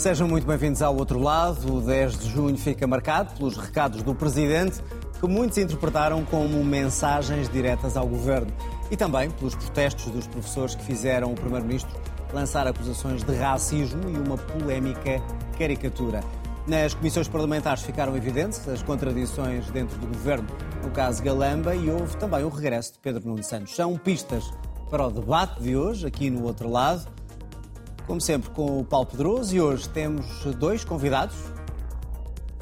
[0.00, 1.76] Sejam muito bem-vindos ao outro lado.
[1.76, 4.80] O 10 de junho fica marcado pelos recados do Presidente,
[5.20, 8.50] que muitos interpretaram como mensagens diretas ao Governo.
[8.90, 11.94] E também pelos protestos dos professores que fizeram o Primeiro-Ministro
[12.32, 15.20] lançar acusações de racismo e uma polémica
[15.58, 16.24] caricatura.
[16.66, 20.48] Nas comissões parlamentares ficaram evidentes as contradições dentro do governo,
[20.82, 23.76] no caso Galamba, e houve também o regresso de Pedro Nuno Santos.
[23.76, 24.50] São pistas
[24.88, 27.19] para o debate de hoje, aqui no outro lado.
[28.10, 30.26] Como sempre, com o Paulo Pedroso, e hoje temos
[30.58, 31.36] dois convidados.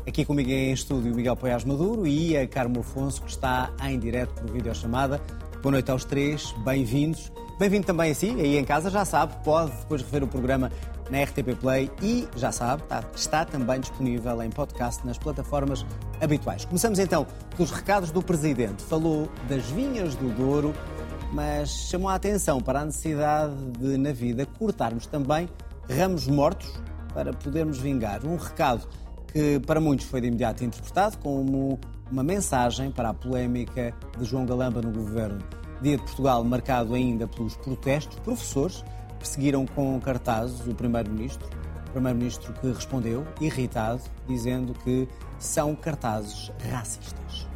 [0.06, 3.98] Aqui comigo em estúdio, o Miguel Poiás Maduro e a Carmo Afonso, que está em
[3.98, 5.18] direto por videochamada.
[5.62, 7.32] Boa noite aos três, bem-vindos.
[7.58, 10.70] Bem-vindo também a si, aí em casa, já sabe, pode depois rever o programa
[11.10, 15.82] na RTP Play e, já sabe, está, está também disponível em podcast nas plataformas
[16.20, 16.66] habituais.
[16.66, 18.82] Começamos então pelos recados do Presidente.
[18.82, 20.74] Falou das vinhas do Douro,
[21.32, 25.48] mas chamou a atenção para a necessidade de, na vida, cortarmos também
[25.88, 26.72] ramos mortos
[27.12, 28.24] para podermos vingar.
[28.24, 28.86] Um recado
[29.32, 31.78] que para muitos foi de imediato interpretado como
[32.10, 35.38] uma mensagem para a polémica de João Galamba no governo.
[35.80, 38.84] Dia de Portugal marcado ainda pelos protestos, professores
[39.18, 41.48] perseguiram com cartazes o Primeiro-Ministro.
[41.92, 47.48] Primeiro-Ministro que respondeu, irritado, dizendo que são cartazes racistas.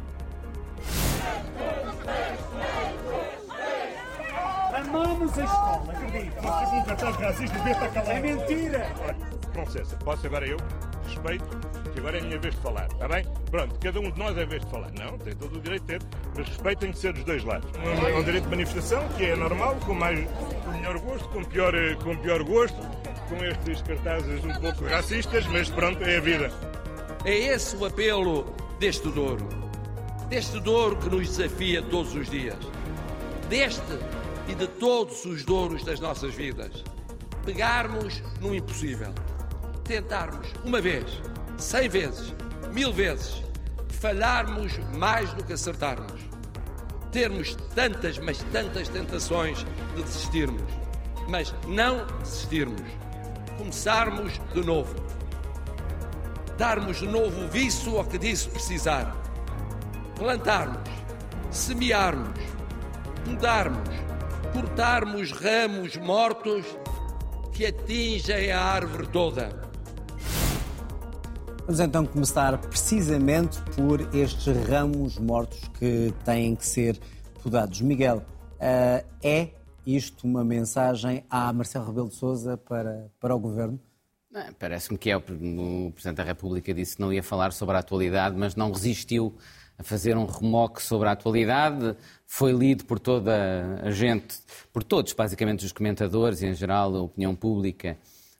[4.93, 6.35] Amamos a escola, acredito.
[6.43, 8.11] Mas um cartaz racista devia estar calado.
[8.11, 8.87] É mentira.
[9.53, 10.57] Com licença, posso agora eu?
[11.07, 11.45] Respeito,
[11.91, 13.25] que agora é a minha vez de falar, está bem?
[13.49, 14.91] Pronto, cada um de nós é a vez de falar.
[14.91, 16.01] Não, tem todo o direito de ter,
[16.37, 17.69] mas respeito tem que ser dos dois lados.
[17.75, 20.27] É um direito de manifestação, que é normal, com mais,
[20.63, 22.77] com melhor gosto, com pior, eh, com pior gosto,
[23.29, 26.51] com estes cartazes um pouco racistas, mas pronto, é a vida.
[27.25, 28.45] É esse o apelo
[28.79, 29.47] deste Douro.
[30.29, 32.57] Deste Douro que nos desafia todos os dias.
[33.49, 33.81] Deste
[34.47, 36.83] e de todos os douros das nossas vidas.
[37.45, 39.13] Pegarmos no impossível.
[39.83, 41.05] Tentarmos uma vez,
[41.57, 42.33] cem vezes,
[42.73, 43.43] mil vezes.
[43.99, 46.21] Falharmos mais do que acertarmos.
[47.11, 49.65] Termos tantas, mas tantas tentações
[49.95, 50.71] de desistirmos.
[51.29, 52.81] Mas não desistirmos.
[53.57, 54.93] Começarmos de novo.
[56.57, 59.15] Darmos de novo viço ao que disso precisar.
[60.15, 60.89] Plantarmos.
[61.51, 62.39] Semearmos.
[63.25, 64.02] Mudarmos
[64.53, 66.63] cortarmos ramos mortos
[67.51, 69.49] que atingem a árvore toda.
[71.65, 76.99] Vamos então começar precisamente por estes ramos mortos que têm que ser
[77.41, 77.81] podados.
[77.81, 79.49] Miguel, uh, é
[79.85, 83.79] isto uma mensagem a Marcelo Rebelo de Sousa para, para o Governo?
[84.59, 85.17] Parece-me que é.
[85.17, 89.35] O Presidente da República disse que não ia falar sobre a atualidade, mas não resistiu
[89.77, 91.95] a fazer um remoque sobre a atualidade.
[92.25, 94.39] Foi lido por toda a gente,
[94.71, 97.97] por todos, basicamente, os comentadores e, em geral, a opinião pública,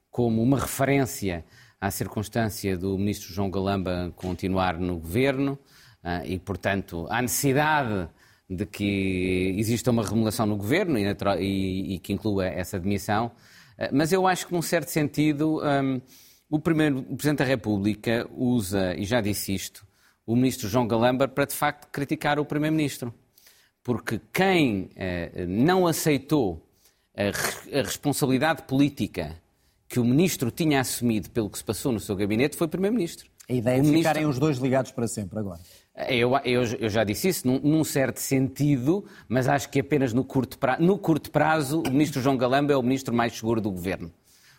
[0.10, 1.44] como uma referência
[1.80, 5.60] à circunstância do Ministro João Galamba continuar no governo
[6.04, 8.08] ah, e, portanto, à necessidade
[8.50, 13.32] de que exista uma remodelação no governo e, que inclua essa demissão.
[13.78, 16.02] Ah, mas eu acho que, num certo sentido, um,
[16.50, 19.86] o, primeiro, o Presidente da República usa, e já disse isto,
[20.26, 23.14] o ministro João Galamba para, de facto, criticar o primeiro-ministro.
[23.84, 26.66] Porque quem eh, não aceitou
[27.16, 29.36] a, a, responsabilidade política
[29.90, 33.30] que o ministro tinha assumido pelo que se passou no seu gabinete foi o primeiro-ministro.
[33.50, 34.10] A ideia o de ministro...
[34.10, 35.60] ficarem os dois ligados para sempre agora.
[36.10, 40.24] Eu, eu, eu já disse isso num, num, certo sentido, mas acho que apenas no
[40.24, 43.70] curto, prazo, no curto prazo o ministro João Galamba é o ministro mais seguro do
[43.70, 44.12] governo.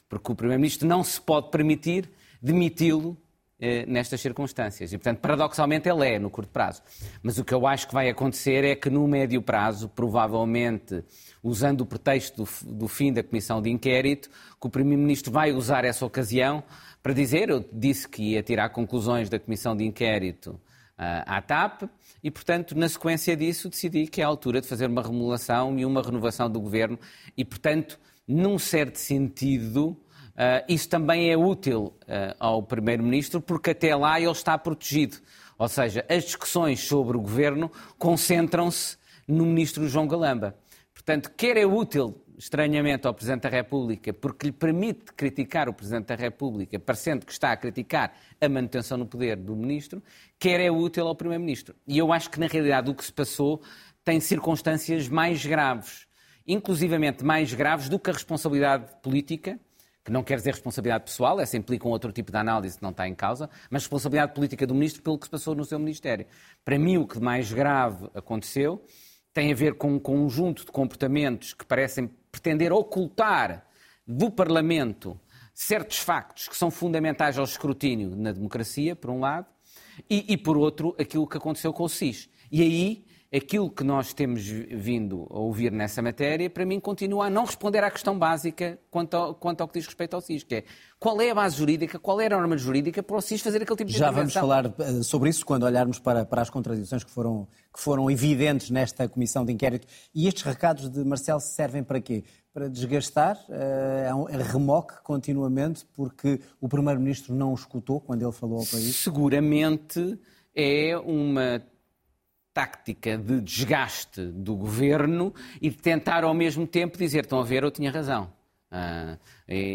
[0.08, 2.08] Porque o primeiro-ministro não se pode permitir
[2.40, 3.16] demiti-lo
[3.86, 4.92] nestas circunstâncias.
[4.92, 6.82] E, portanto, paradoxalmente, ele é no curto prazo.
[7.22, 11.02] Mas o que eu acho que vai acontecer é que no médio prazo, provavelmente,
[11.42, 14.28] usando o pretexto do, do fim da comissão de inquérito,
[14.60, 16.62] que o Primeiro-Ministro vai usar essa ocasião
[17.04, 20.52] para dizer, eu disse que ia tirar conclusões da comissão de inquérito
[20.98, 21.82] uh, à TAP
[22.22, 25.84] e, portanto, na sequência disso, decidi que é a altura de fazer uma remodelação e
[25.84, 26.98] uma renovação do governo
[27.36, 29.94] e, portanto, num certo sentido,
[30.34, 35.18] Uh, isso também é útil uh, ao Primeiro-Ministro, porque até lá ele está protegido.
[35.56, 38.96] Ou seja, as discussões sobre o governo concentram-se
[39.28, 40.56] no Ministro João Galamba.
[40.92, 46.06] Portanto, quer é útil, estranhamente, ao Presidente da República, porque lhe permite criticar o Presidente
[46.06, 50.02] da República, parecendo que está a criticar a manutenção no poder do Ministro,
[50.36, 51.76] quer é útil ao Primeiro-Ministro.
[51.86, 53.62] E eu acho que, na realidade, o que se passou
[54.04, 56.08] tem circunstâncias mais graves,
[56.44, 59.60] inclusivamente mais graves do que a responsabilidade política
[60.04, 62.90] que não quer dizer responsabilidade pessoal, essa implica um outro tipo de análise que não
[62.90, 66.26] está em causa, mas responsabilidade política do ministro pelo que se passou no seu ministério.
[66.64, 68.84] Para mim, o que mais grave aconteceu
[69.32, 73.66] tem a ver com um conjunto de comportamentos que parecem pretender ocultar
[74.06, 75.18] do Parlamento
[75.54, 79.46] certos factos que são fundamentais ao escrutínio na democracia, por um lado,
[80.10, 82.28] e, e por outro, aquilo que aconteceu com o SIS.
[82.52, 83.04] E aí
[83.34, 87.82] aquilo que nós temos vindo a ouvir nessa matéria, para mim, continua a não responder
[87.82, 90.64] à questão básica quanto ao, quanto ao que diz respeito ao SIS, que é
[91.00, 93.76] qual é a base jurídica, qual é a norma jurídica para o SIS fazer aquele
[93.76, 97.10] tipo de Já vamos falar eh, sobre isso quando olharmos para, para as contradições que
[97.10, 99.86] foram, que foram evidentes nesta comissão de inquérito.
[100.14, 102.22] E estes recados de Marcelo servem para quê?
[102.52, 108.32] Para desgastar, eh, é um remoque continuamente, porque o Primeiro-Ministro não o escutou quando ele
[108.32, 108.94] falou ao país?
[108.94, 110.18] Seguramente
[110.54, 111.60] é uma
[112.54, 117.64] tática de desgaste do governo e de tentar ao mesmo tempo dizer: estão a ver,
[117.64, 118.32] eu tinha razão.
[118.70, 119.18] Uh,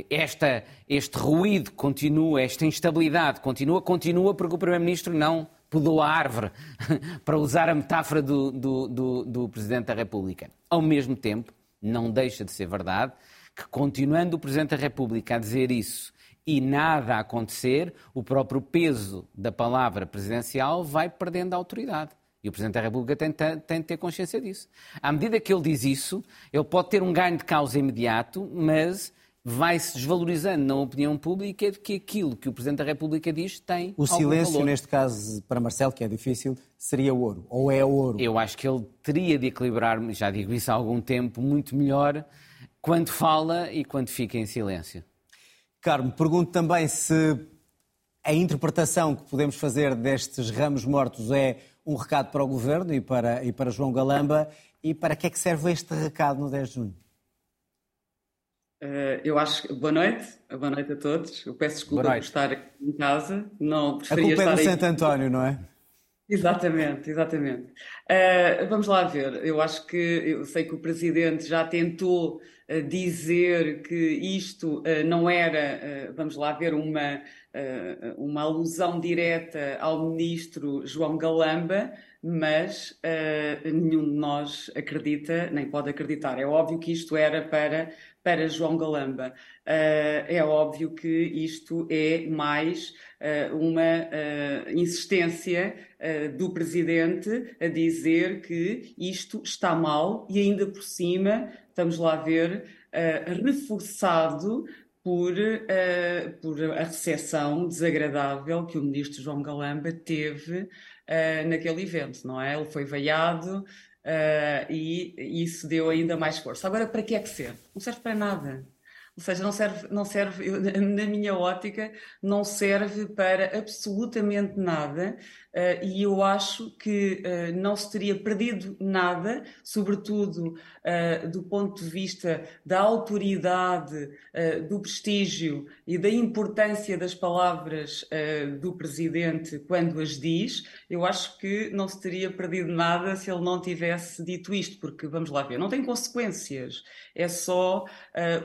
[0.09, 6.51] esta, este ruído continua, esta instabilidade continua, continua porque o Primeiro-Ministro não pudou a árvore,
[7.23, 10.49] para usar a metáfora do, do, do, do Presidente da República.
[10.69, 13.13] Ao mesmo tempo, não deixa de ser verdade
[13.55, 16.11] que, continuando o Presidente da República a dizer isso
[16.45, 22.11] e nada a acontecer, o próprio peso da palavra presidencial vai perdendo a autoridade.
[22.43, 24.67] E o Presidente da República tem, tem de ter consciência disso.
[25.01, 29.13] À medida que ele diz isso, ele pode ter um ganho de causa imediato, mas
[29.43, 33.93] vai-se desvalorizando na opinião pública de que aquilo que o Presidente da República diz tem.
[33.97, 34.65] O silêncio, valor.
[34.65, 37.45] neste caso, para Marcelo, que é difícil, seria ouro.
[37.49, 38.19] Ou é ouro?
[38.19, 42.25] Eu acho que ele teria de equilibrar, já digo isso há algum tempo, muito melhor
[42.81, 45.03] quando fala e quando fica em silêncio.
[45.81, 47.37] Carmo, pergunto também se
[48.29, 53.01] a interpretação que podemos fazer destes ramos mortos é um recado para o Governo e
[53.01, 54.47] para, e para João Galamba.
[54.83, 56.95] E para que é que serve este recado no 10 de junho?
[58.83, 59.73] Uh, eu acho que.
[59.73, 61.43] Boa noite, boa noite a todos.
[61.43, 63.49] Eu peço desculpa por estar aqui em casa.
[63.59, 65.59] Não a culpa é do Santo António, não é?
[66.29, 67.73] Exatamente, exatamente.
[68.07, 69.43] Uh, vamos lá ver.
[69.43, 75.03] Eu acho que eu sei que o presidente já tentou uh, dizer que isto uh,
[75.03, 77.21] não era, vamos lá ver, uma,
[78.17, 81.91] uma alusão direta ao ministro João Galamba,
[82.21, 82.99] mas
[83.65, 86.39] nenhum de nós acredita, nem pode acreditar.
[86.39, 87.91] É óbvio que isto era para,
[88.23, 89.33] para João Galamba.
[89.65, 92.93] é óbvio que isto é mais
[93.51, 94.09] uma
[94.71, 101.97] insistência uh, do presidente a dizer que isto está mal e ainda por cima, estamos
[101.97, 104.65] lá a ver, uh, reforçado
[105.09, 110.69] por, uh, por a recepção desagradável que o ministro João Galamba teve
[111.47, 112.55] naquele evento, não é?
[112.55, 113.65] Ele foi veiado
[114.69, 116.67] e isso deu ainda mais força.
[116.67, 117.57] Agora, para que é que serve?
[117.73, 118.67] Não serve para nada.
[119.17, 121.91] Ou seja, não serve, não serve, na minha ótica,
[122.21, 125.17] não serve para absolutamente nada
[125.49, 131.83] Uh, e eu acho que uh, não se teria perdido nada, sobretudo uh, do ponto
[131.83, 134.09] de vista da autoridade,
[134.69, 138.07] do prestígio e da importância das palavras
[138.59, 140.63] do Presidente quando as diz.
[140.89, 145.07] Eu acho que não se teria perdido nada se ele não tivesse dito isto, porque
[145.07, 146.83] vamos lá ver, não tem consequências,
[147.15, 147.85] é só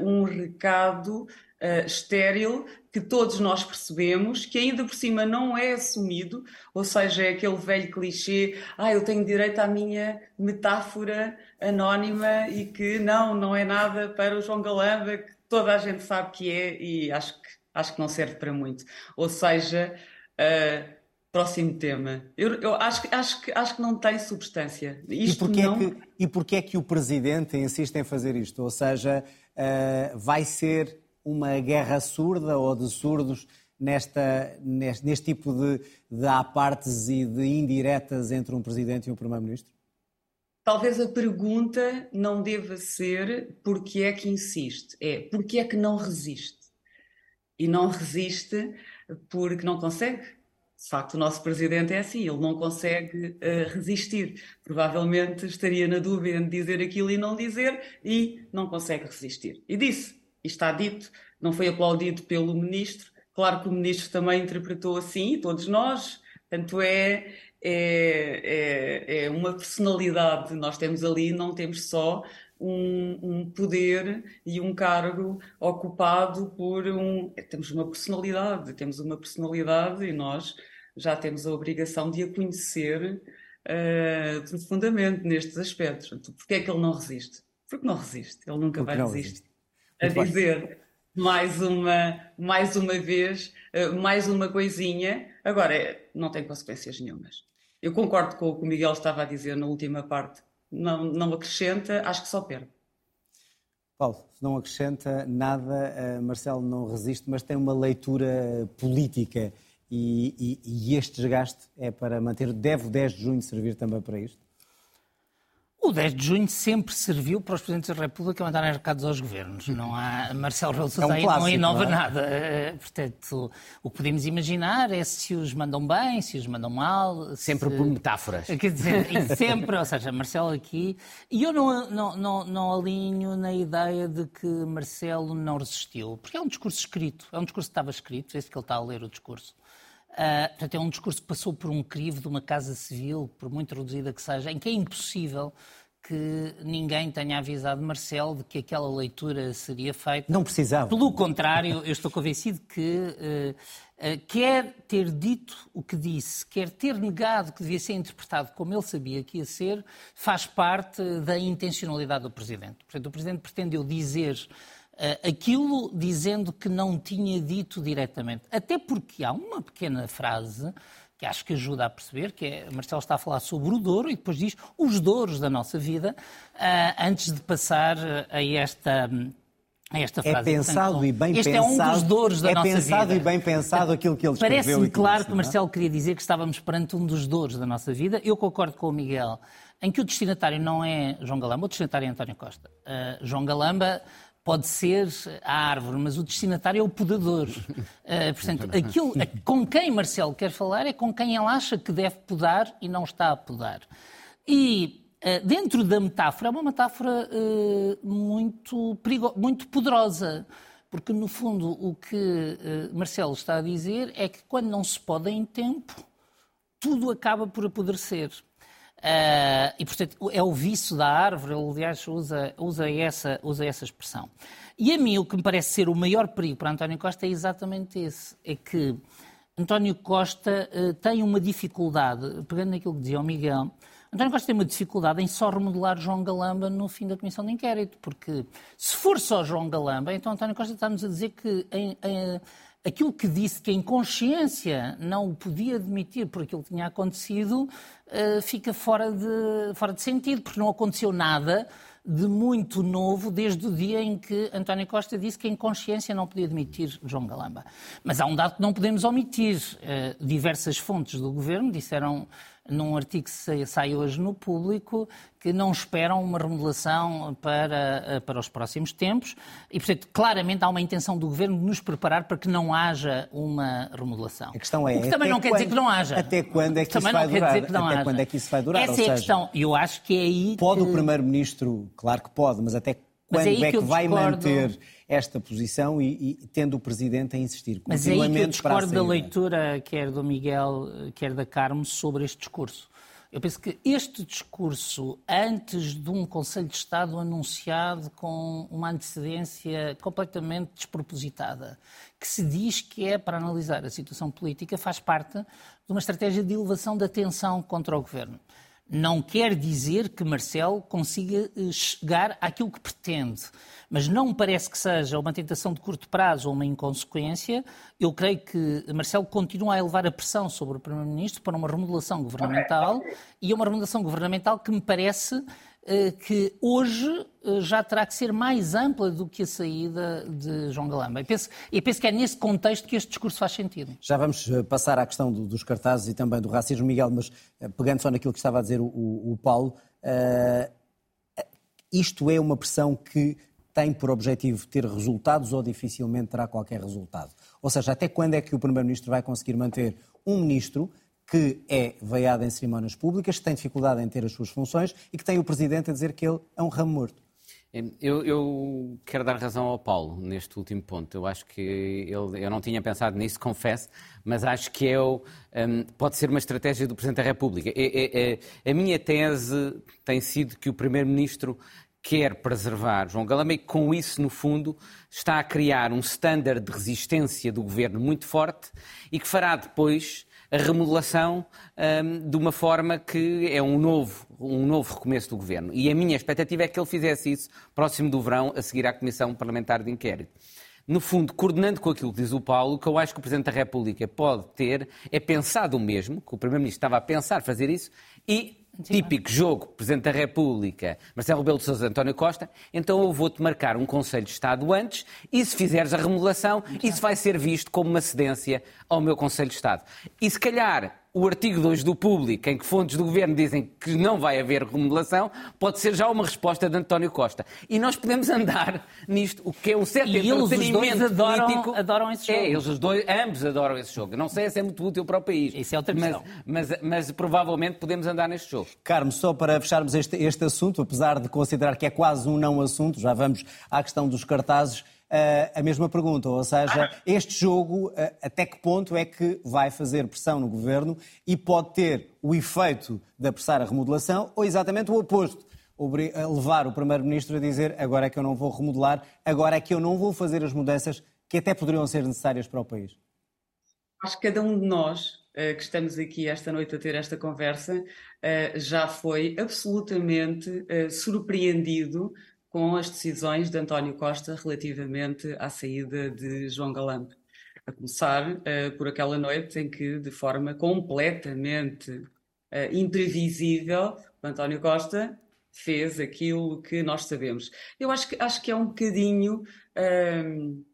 [0.00, 1.26] um recado
[1.64, 7.24] uh, estéril que todos nós percebemos, que ainda por cima não é assumido, ou seja,
[7.24, 13.34] é aquele velho clichê, ah, eu tenho direito à minha metáfora anónima e que não,
[13.34, 17.10] não é nada para o João Galamba, que toda a gente sabe que é e
[17.10, 18.84] acho que, acho que não serve para muito.
[19.16, 19.92] Ou seja,
[20.38, 20.94] uh,
[21.32, 22.22] próximo tema.
[22.36, 25.02] Eu, eu, acho, acho, que, acho que não tem substância.
[25.08, 25.74] Isto e porquê, não...
[25.74, 28.62] é que, e porquê é que o Presidente insiste em fazer isto?
[28.62, 29.24] Ou seja,
[29.56, 33.46] uh, vai ser uma guerra surda ou de surdos
[33.78, 39.16] nesta, neste, neste tipo de, de apartes e de indiretas entre um presidente e um
[39.16, 39.72] primeiro-ministro?
[40.62, 45.96] Talvez a pergunta não deva ser porque é que insiste, é porque é que não
[45.96, 46.64] resiste.
[47.58, 48.74] E não resiste
[49.28, 50.22] porque não consegue.
[50.22, 54.42] De facto, o nosso presidente é assim, ele não consegue uh, resistir.
[54.64, 59.62] Provavelmente estaria na dúvida de dizer aquilo e não dizer, e não consegue resistir.
[59.68, 61.10] E disse: está dito,
[61.40, 63.10] não foi aplaudido pelo ministro.
[63.34, 66.20] Claro que o ministro também interpretou assim, todos nós.
[66.48, 70.54] Portanto, é, é, é, é uma personalidade.
[70.54, 72.22] Nós temos ali, não temos só
[72.60, 77.30] um, um, poder e um cargo ocupado por um.
[77.50, 80.54] Temos uma personalidade, temos uma personalidade e nós
[80.96, 83.20] já temos a obrigação de a conhecer
[83.66, 86.08] uh, profundamente nestes aspectos.
[86.36, 87.42] Porquê é que ele não resiste?
[87.68, 89.53] Porque não resiste, ele nunca Porque vai resistir
[90.00, 90.78] a dizer
[91.14, 95.28] mais uma, mais uma vez, eh, mais uma coisinha.
[95.44, 97.44] Agora, não tem consequências nenhumas.
[97.80, 100.42] Eu concordo com o que o Miguel estava a dizer na última parte.
[100.70, 102.68] Não, não acrescenta, acho que só perde.
[103.96, 109.52] Paulo, não acrescenta nada, uh, Marcelo não resiste, mas tem uma leitura política
[109.88, 112.52] e, e, e este desgaste é para manter.
[112.52, 114.43] Deve o 10 de junho servir também para isto?
[115.84, 119.68] O 10 de junho sempre serviu para os Presidentes da República mandarem recados aos governos.
[119.68, 121.08] Não há, Marcelo Rebelo de é um
[121.40, 121.94] não inova não é?
[121.94, 122.20] nada.
[122.22, 123.50] Eh, portanto,
[123.82, 127.36] o que podemos imaginar é se os mandam bem, se os mandam mal.
[127.36, 127.76] Sempre se...
[127.76, 128.46] por metáforas.
[128.46, 130.96] Quer dizer, sempre, ou seja, Marcelo aqui.
[131.30, 136.38] E eu não, não, não, não alinho na ideia de que Marcelo não resistiu, porque
[136.38, 138.76] é um discurso escrito, é um discurso que estava escrito, é esse que ele está
[138.76, 139.54] a ler o discurso.
[140.14, 143.50] Uh, portanto, é um discurso que passou por um crivo de uma casa civil, por
[143.50, 145.52] muito reduzida que seja, em que é impossível
[146.06, 150.30] que ninguém tenha avisado Marcelo de que aquela leitura seria feita.
[150.30, 150.88] Não precisava.
[150.88, 156.68] Pelo contrário, eu estou convencido que uh, uh, quer ter dito o que disse, quer
[156.68, 159.82] ter negado que devia ser interpretado como ele sabia que ia ser,
[160.14, 162.84] faz parte da intencionalidade do Presidente.
[162.84, 164.38] Portanto, o Presidente pretendeu dizer
[165.22, 168.44] aquilo dizendo que não tinha dito diretamente.
[168.50, 170.72] Até porque há uma pequena frase
[171.16, 174.10] que acho que ajuda a perceber, que é, Marcelo está a falar sobre o Douro
[174.10, 176.14] e depois diz os Douros da nossa vida,
[176.54, 176.58] uh,
[176.98, 177.96] antes de passar
[178.30, 179.10] a esta...
[179.90, 180.44] A esta é frase.
[180.44, 181.70] pensado Portanto, e bem este pensado.
[181.70, 182.78] Este é um dos douros da é nossa vida.
[182.78, 184.64] É pensado e bem pensado aquilo que ele escreveu.
[184.64, 187.92] Parece-me claro disse, que Marcelo queria dizer que estávamos perante um dos douros da nossa
[187.92, 188.20] vida.
[188.24, 189.38] Eu concordo com o Miguel
[189.80, 192.68] em que o destinatário não é João Galamba, o destinatário é António Costa.
[192.68, 194.02] Uh, João Galamba
[194.44, 195.08] pode ser
[195.42, 197.48] a árvore, mas o destinatário é o podador.
[197.48, 202.16] Uh, portanto, aquilo com quem Marcelo quer falar é com quem ele acha que deve
[202.16, 203.80] podar e não está a podar.
[204.46, 210.46] E uh, dentro da metáfora, é uma metáfora uh, muito, perigo muito poderosa.
[210.90, 212.56] Porque, no fundo, o que
[212.92, 215.92] Marcelo está a dizer é que quando não se pode em tempo,
[216.78, 218.30] tudo acaba por apodrecer.
[219.04, 223.84] Uh, e, portanto, é o vício da árvore, ele, aliás, usa, usa, essa, usa essa
[223.84, 224.30] expressão.
[224.78, 227.28] E a mim, o que me parece ser o maior perigo para António Costa é
[227.28, 228.96] exatamente esse: é que
[229.58, 233.70] António Costa uh, tem uma dificuldade, pegando naquilo que dizia o Miguel,
[234.10, 237.52] António Costa tem uma dificuldade em só remodelar João Galamba no fim da comissão de
[237.52, 238.46] inquérito, porque
[238.78, 242.40] se for só João Galamba, então António Costa está-nos a dizer que em, em,
[242.84, 247.62] aquilo que disse que em consciência não o podia admitir por aquilo que tinha acontecido,
[247.62, 251.66] uh, fica fora de, fora de sentido, porque não aconteceu nada
[252.06, 256.26] de muito novo desde o dia em que António Costa disse que em consciência não
[256.26, 257.64] podia admitir João Galamba.
[258.02, 259.56] Mas há um dado que não podemos omitir.
[259.56, 262.28] Uh, diversas fontes do governo disseram
[262.68, 268.40] num artigo que sai hoje no público, que não esperam uma remodelação para, eh, para
[268.40, 269.36] os próximos tempos
[269.70, 273.28] e, portanto, claramente há uma intenção do Governo de nos preparar para que não haja
[273.30, 274.48] uma remodelação.
[274.54, 276.18] A questão é, o que também não quer quando, dizer que não haja.
[276.18, 277.56] Até quando é que isso vai durar?
[277.56, 278.04] até haja.
[278.04, 278.82] quando é que isso vai durar?
[278.82, 279.50] Essa Ou é a seja, questão.
[279.54, 280.88] Eu acho que é aí Pode que...
[280.88, 282.96] o Primeiro-Ministro, claro que pode, mas até
[283.28, 284.36] quando mas é, é que, que vai discordo...
[284.36, 284.78] manter
[285.08, 287.82] esta posição e, e, tendo o Presidente a insistir?
[287.86, 292.24] Mas é aí que eu discordo da leitura, quer do Miguel, quer da Carmo, sobre
[292.24, 292.88] este discurso.
[293.34, 299.98] Eu penso que este discurso, antes de um Conselho de Estado anunciado com uma antecedência
[300.00, 301.76] completamente despropositada,
[302.20, 306.44] que se diz que é para analisar a situação política, faz parte de uma estratégia
[306.44, 308.38] de elevação da tensão contra o governo
[308.88, 313.42] não quer dizer que Marcelo consiga eh, chegar àquilo que pretende,
[313.88, 317.64] mas não me parece que seja uma tentação de curto prazo ou uma inconsequência.
[317.98, 322.22] Eu creio que Marcelo continua a elevar a pressão sobre o Primeiro-Ministro para uma remodelação
[322.22, 323.02] governamental.
[323.40, 325.42] E é uma remodelação governamental que me parece
[326.18, 330.88] que hoje eh, já terá que ser mais ampla do que a saída de João
[330.88, 331.20] Galamba.
[331.20, 331.50] E penso,
[331.84, 333.92] penso que é nesse contexto que este discurso faz sentido.
[334.00, 337.30] Já vamos eh, passar à questão dos cartazes e também do racismo, Miguel, mas
[337.76, 340.72] pegando só naquilo que estava a dizer o, o Paulo, uh,
[341.92, 343.36] isto é uma pressão que
[343.72, 347.34] tem por objetivo ter resultados ou dificilmente terá qualquer resultado?
[347.60, 350.90] Ou seja, até quando é que o Primeiro-Ministro vai conseguir manter um ministro
[351.26, 355.18] que é veiado em cerimónias públicas, que tem dificuldade em ter as suas funções e
[355.18, 357.24] que tem o Presidente a dizer que ele é um ramo morto.
[358.00, 361.16] Eu, eu, quero dar razão ao Paulo neste último ponto.
[361.16, 363.88] Eu acho que ele, eu não tinha pensado nisso, confesso,
[364.24, 365.20] mas acho que é um,
[365.98, 367.70] pode ser uma estratégia do Presidente da República.
[367.70, 371.58] É, é, é, a minha tese tem sido que o Primeiro-Ministro
[372.00, 374.76] quer preservar João Galamba e com isso, no fundo,
[375.10, 378.70] está a criar um standard de resistência do governo muito forte
[379.10, 381.44] e que fará depois a remodelação
[381.76, 385.74] um, de uma forma que é um novo, um novo recomeço do governo.
[385.74, 388.92] E a minha expectativa é que ele fizesse isso próximo do verão, a seguir à
[388.92, 390.30] Comissão Parlamentar de Inquérito.
[390.86, 393.46] no fundo, coordenando com aquilo que diz o Paulo, que eu acho que o Presidente
[393.46, 397.68] da República pode ter é pensado o mesmo, que o Primeiro-Ministro estava a pensar fazer
[397.68, 397.90] isso,
[398.26, 403.40] e típico jogo, Presidente da República, Marcelo Rebelo de Sousa, António Costa, então eu vou-te
[403.40, 407.70] marcar um Conselho de Estado antes e se fizeres a remodelação, isso vai ser visto
[407.70, 409.84] como uma cedência ao meu Conselho de Estado.
[410.20, 413.94] E se calhar o artigo 2 do Público, em que fontes do governo dizem que
[413.94, 415.30] não vai haver remodelação,
[415.60, 417.46] pode ser já uma resposta de António Costa.
[417.70, 421.46] E nós podemos andar nisto, o que é um certo e eles os dois adoram,
[421.46, 421.74] político.
[421.76, 422.38] adoram esse jogo.
[422.40, 424.16] É, eles os dois, ambos adoram esse jogo.
[424.16, 425.54] Não sei se é muito útil para o país.
[425.54, 426.24] Isso é outra mas, questão.
[426.44, 428.66] mas, mas, provavelmente podemos andar neste jogo.
[428.82, 432.60] Carmo, só para fecharmos este, este assunto, apesar de considerar que é quase um não
[432.60, 434.84] assunto, já vamos à questão dos cartazes.
[435.14, 439.70] Uh, a mesma pergunta, ou seja, este jogo, uh, até que ponto é que vai
[439.70, 444.90] fazer pressão no governo e pode ter o efeito de apressar a remodelação ou exatamente
[444.90, 445.46] o oposto?
[446.36, 449.74] levar o Primeiro-Ministro a dizer agora é que eu não vou remodelar, agora é que
[449.74, 452.96] eu não vou fazer as mudanças que até poderiam ser necessárias para o país?
[454.02, 457.84] Acho que cada um de nós que estamos aqui esta noite a ter esta conversa
[458.54, 462.12] já foi absolutamente surpreendido
[462.54, 467.10] com as decisões de António Costa relativamente à saída de João Galamba.
[467.66, 472.06] A começar uh, por aquela noite em que, de forma completamente uh,
[472.72, 475.18] imprevisível, António Costa
[475.50, 477.50] fez aquilo que nós sabemos.
[477.80, 479.42] Eu acho que, acho que é um bocadinho.
[479.76, 480.64] Uh,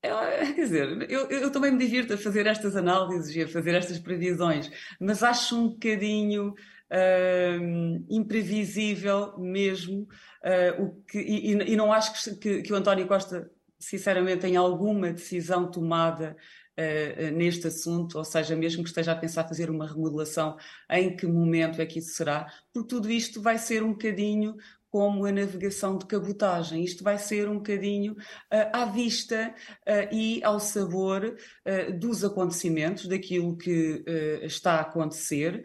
[0.00, 3.98] quer dizer, eu, eu, também me divirto a fazer estas análises e a fazer estas
[3.98, 4.70] previsões,
[5.00, 6.54] mas acho um bocadinho
[6.92, 13.50] uh, imprevisível mesmo, uh, o que, e, e, não acho que, que, o António Costa,
[13.78, 16.36] sinceramente, tem alguma decisão tomada
[16.78, 20.56] uh, neste assunto, ou seja, mesmo que esteja a pensar fazer uma remodelação,
[20.90, 24.56] em que momento é que isso será, porque tudo isto vai ser um bocadinho
[24.90, 26.82] como a navegação de cabotagem.
[26.82, 28.16] Isto vai ser um bocadinho uh,
[28.72, 29.54] à vista
[29.86, 34.04] uh, e ao sabor uh, dos acontecimentos, daquilo que
[34.42, 35.64] está a acontecer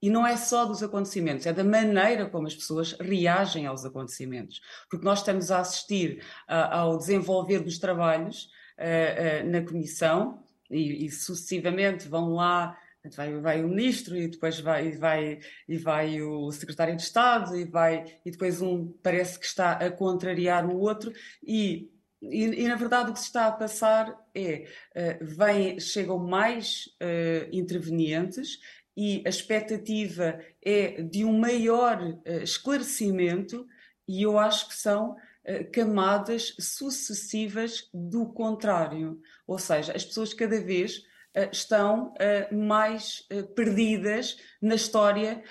[0.00, 4.60] e não é só dos acontecimentos, é da maneira como as pessoas reagem aos acontecimentos.
[4.90, 11.10] Porque nós estamos a assistir ao desenvolver dos trabalhos uh, uh, na Comissão e, e,
[11.10, 12.76] sucessivamente vão lá.
[13.16, 17.64] Vai, vai o ministro e depois vai, vai, e vai o secretário de Estado e,
[17.64, 21.88] vai, e depois um parece que está a contrariar o outro e
[22.20, 26.88] e, e, na verdade o que se está a passar é uh, vem, chegam mais
[27.02, 28.58] uh, intervenientes
[28.96, 33.66] e a expectativa é de um maior uh, esclarecimento,
[34.08, 39.20] e eu acho que são uh, camadas sucessivas do contrário.
[39.46, 42.14] Ou seja, as pessoas cada vez uh, estão
[42.50, 45.42] mais perdidas na história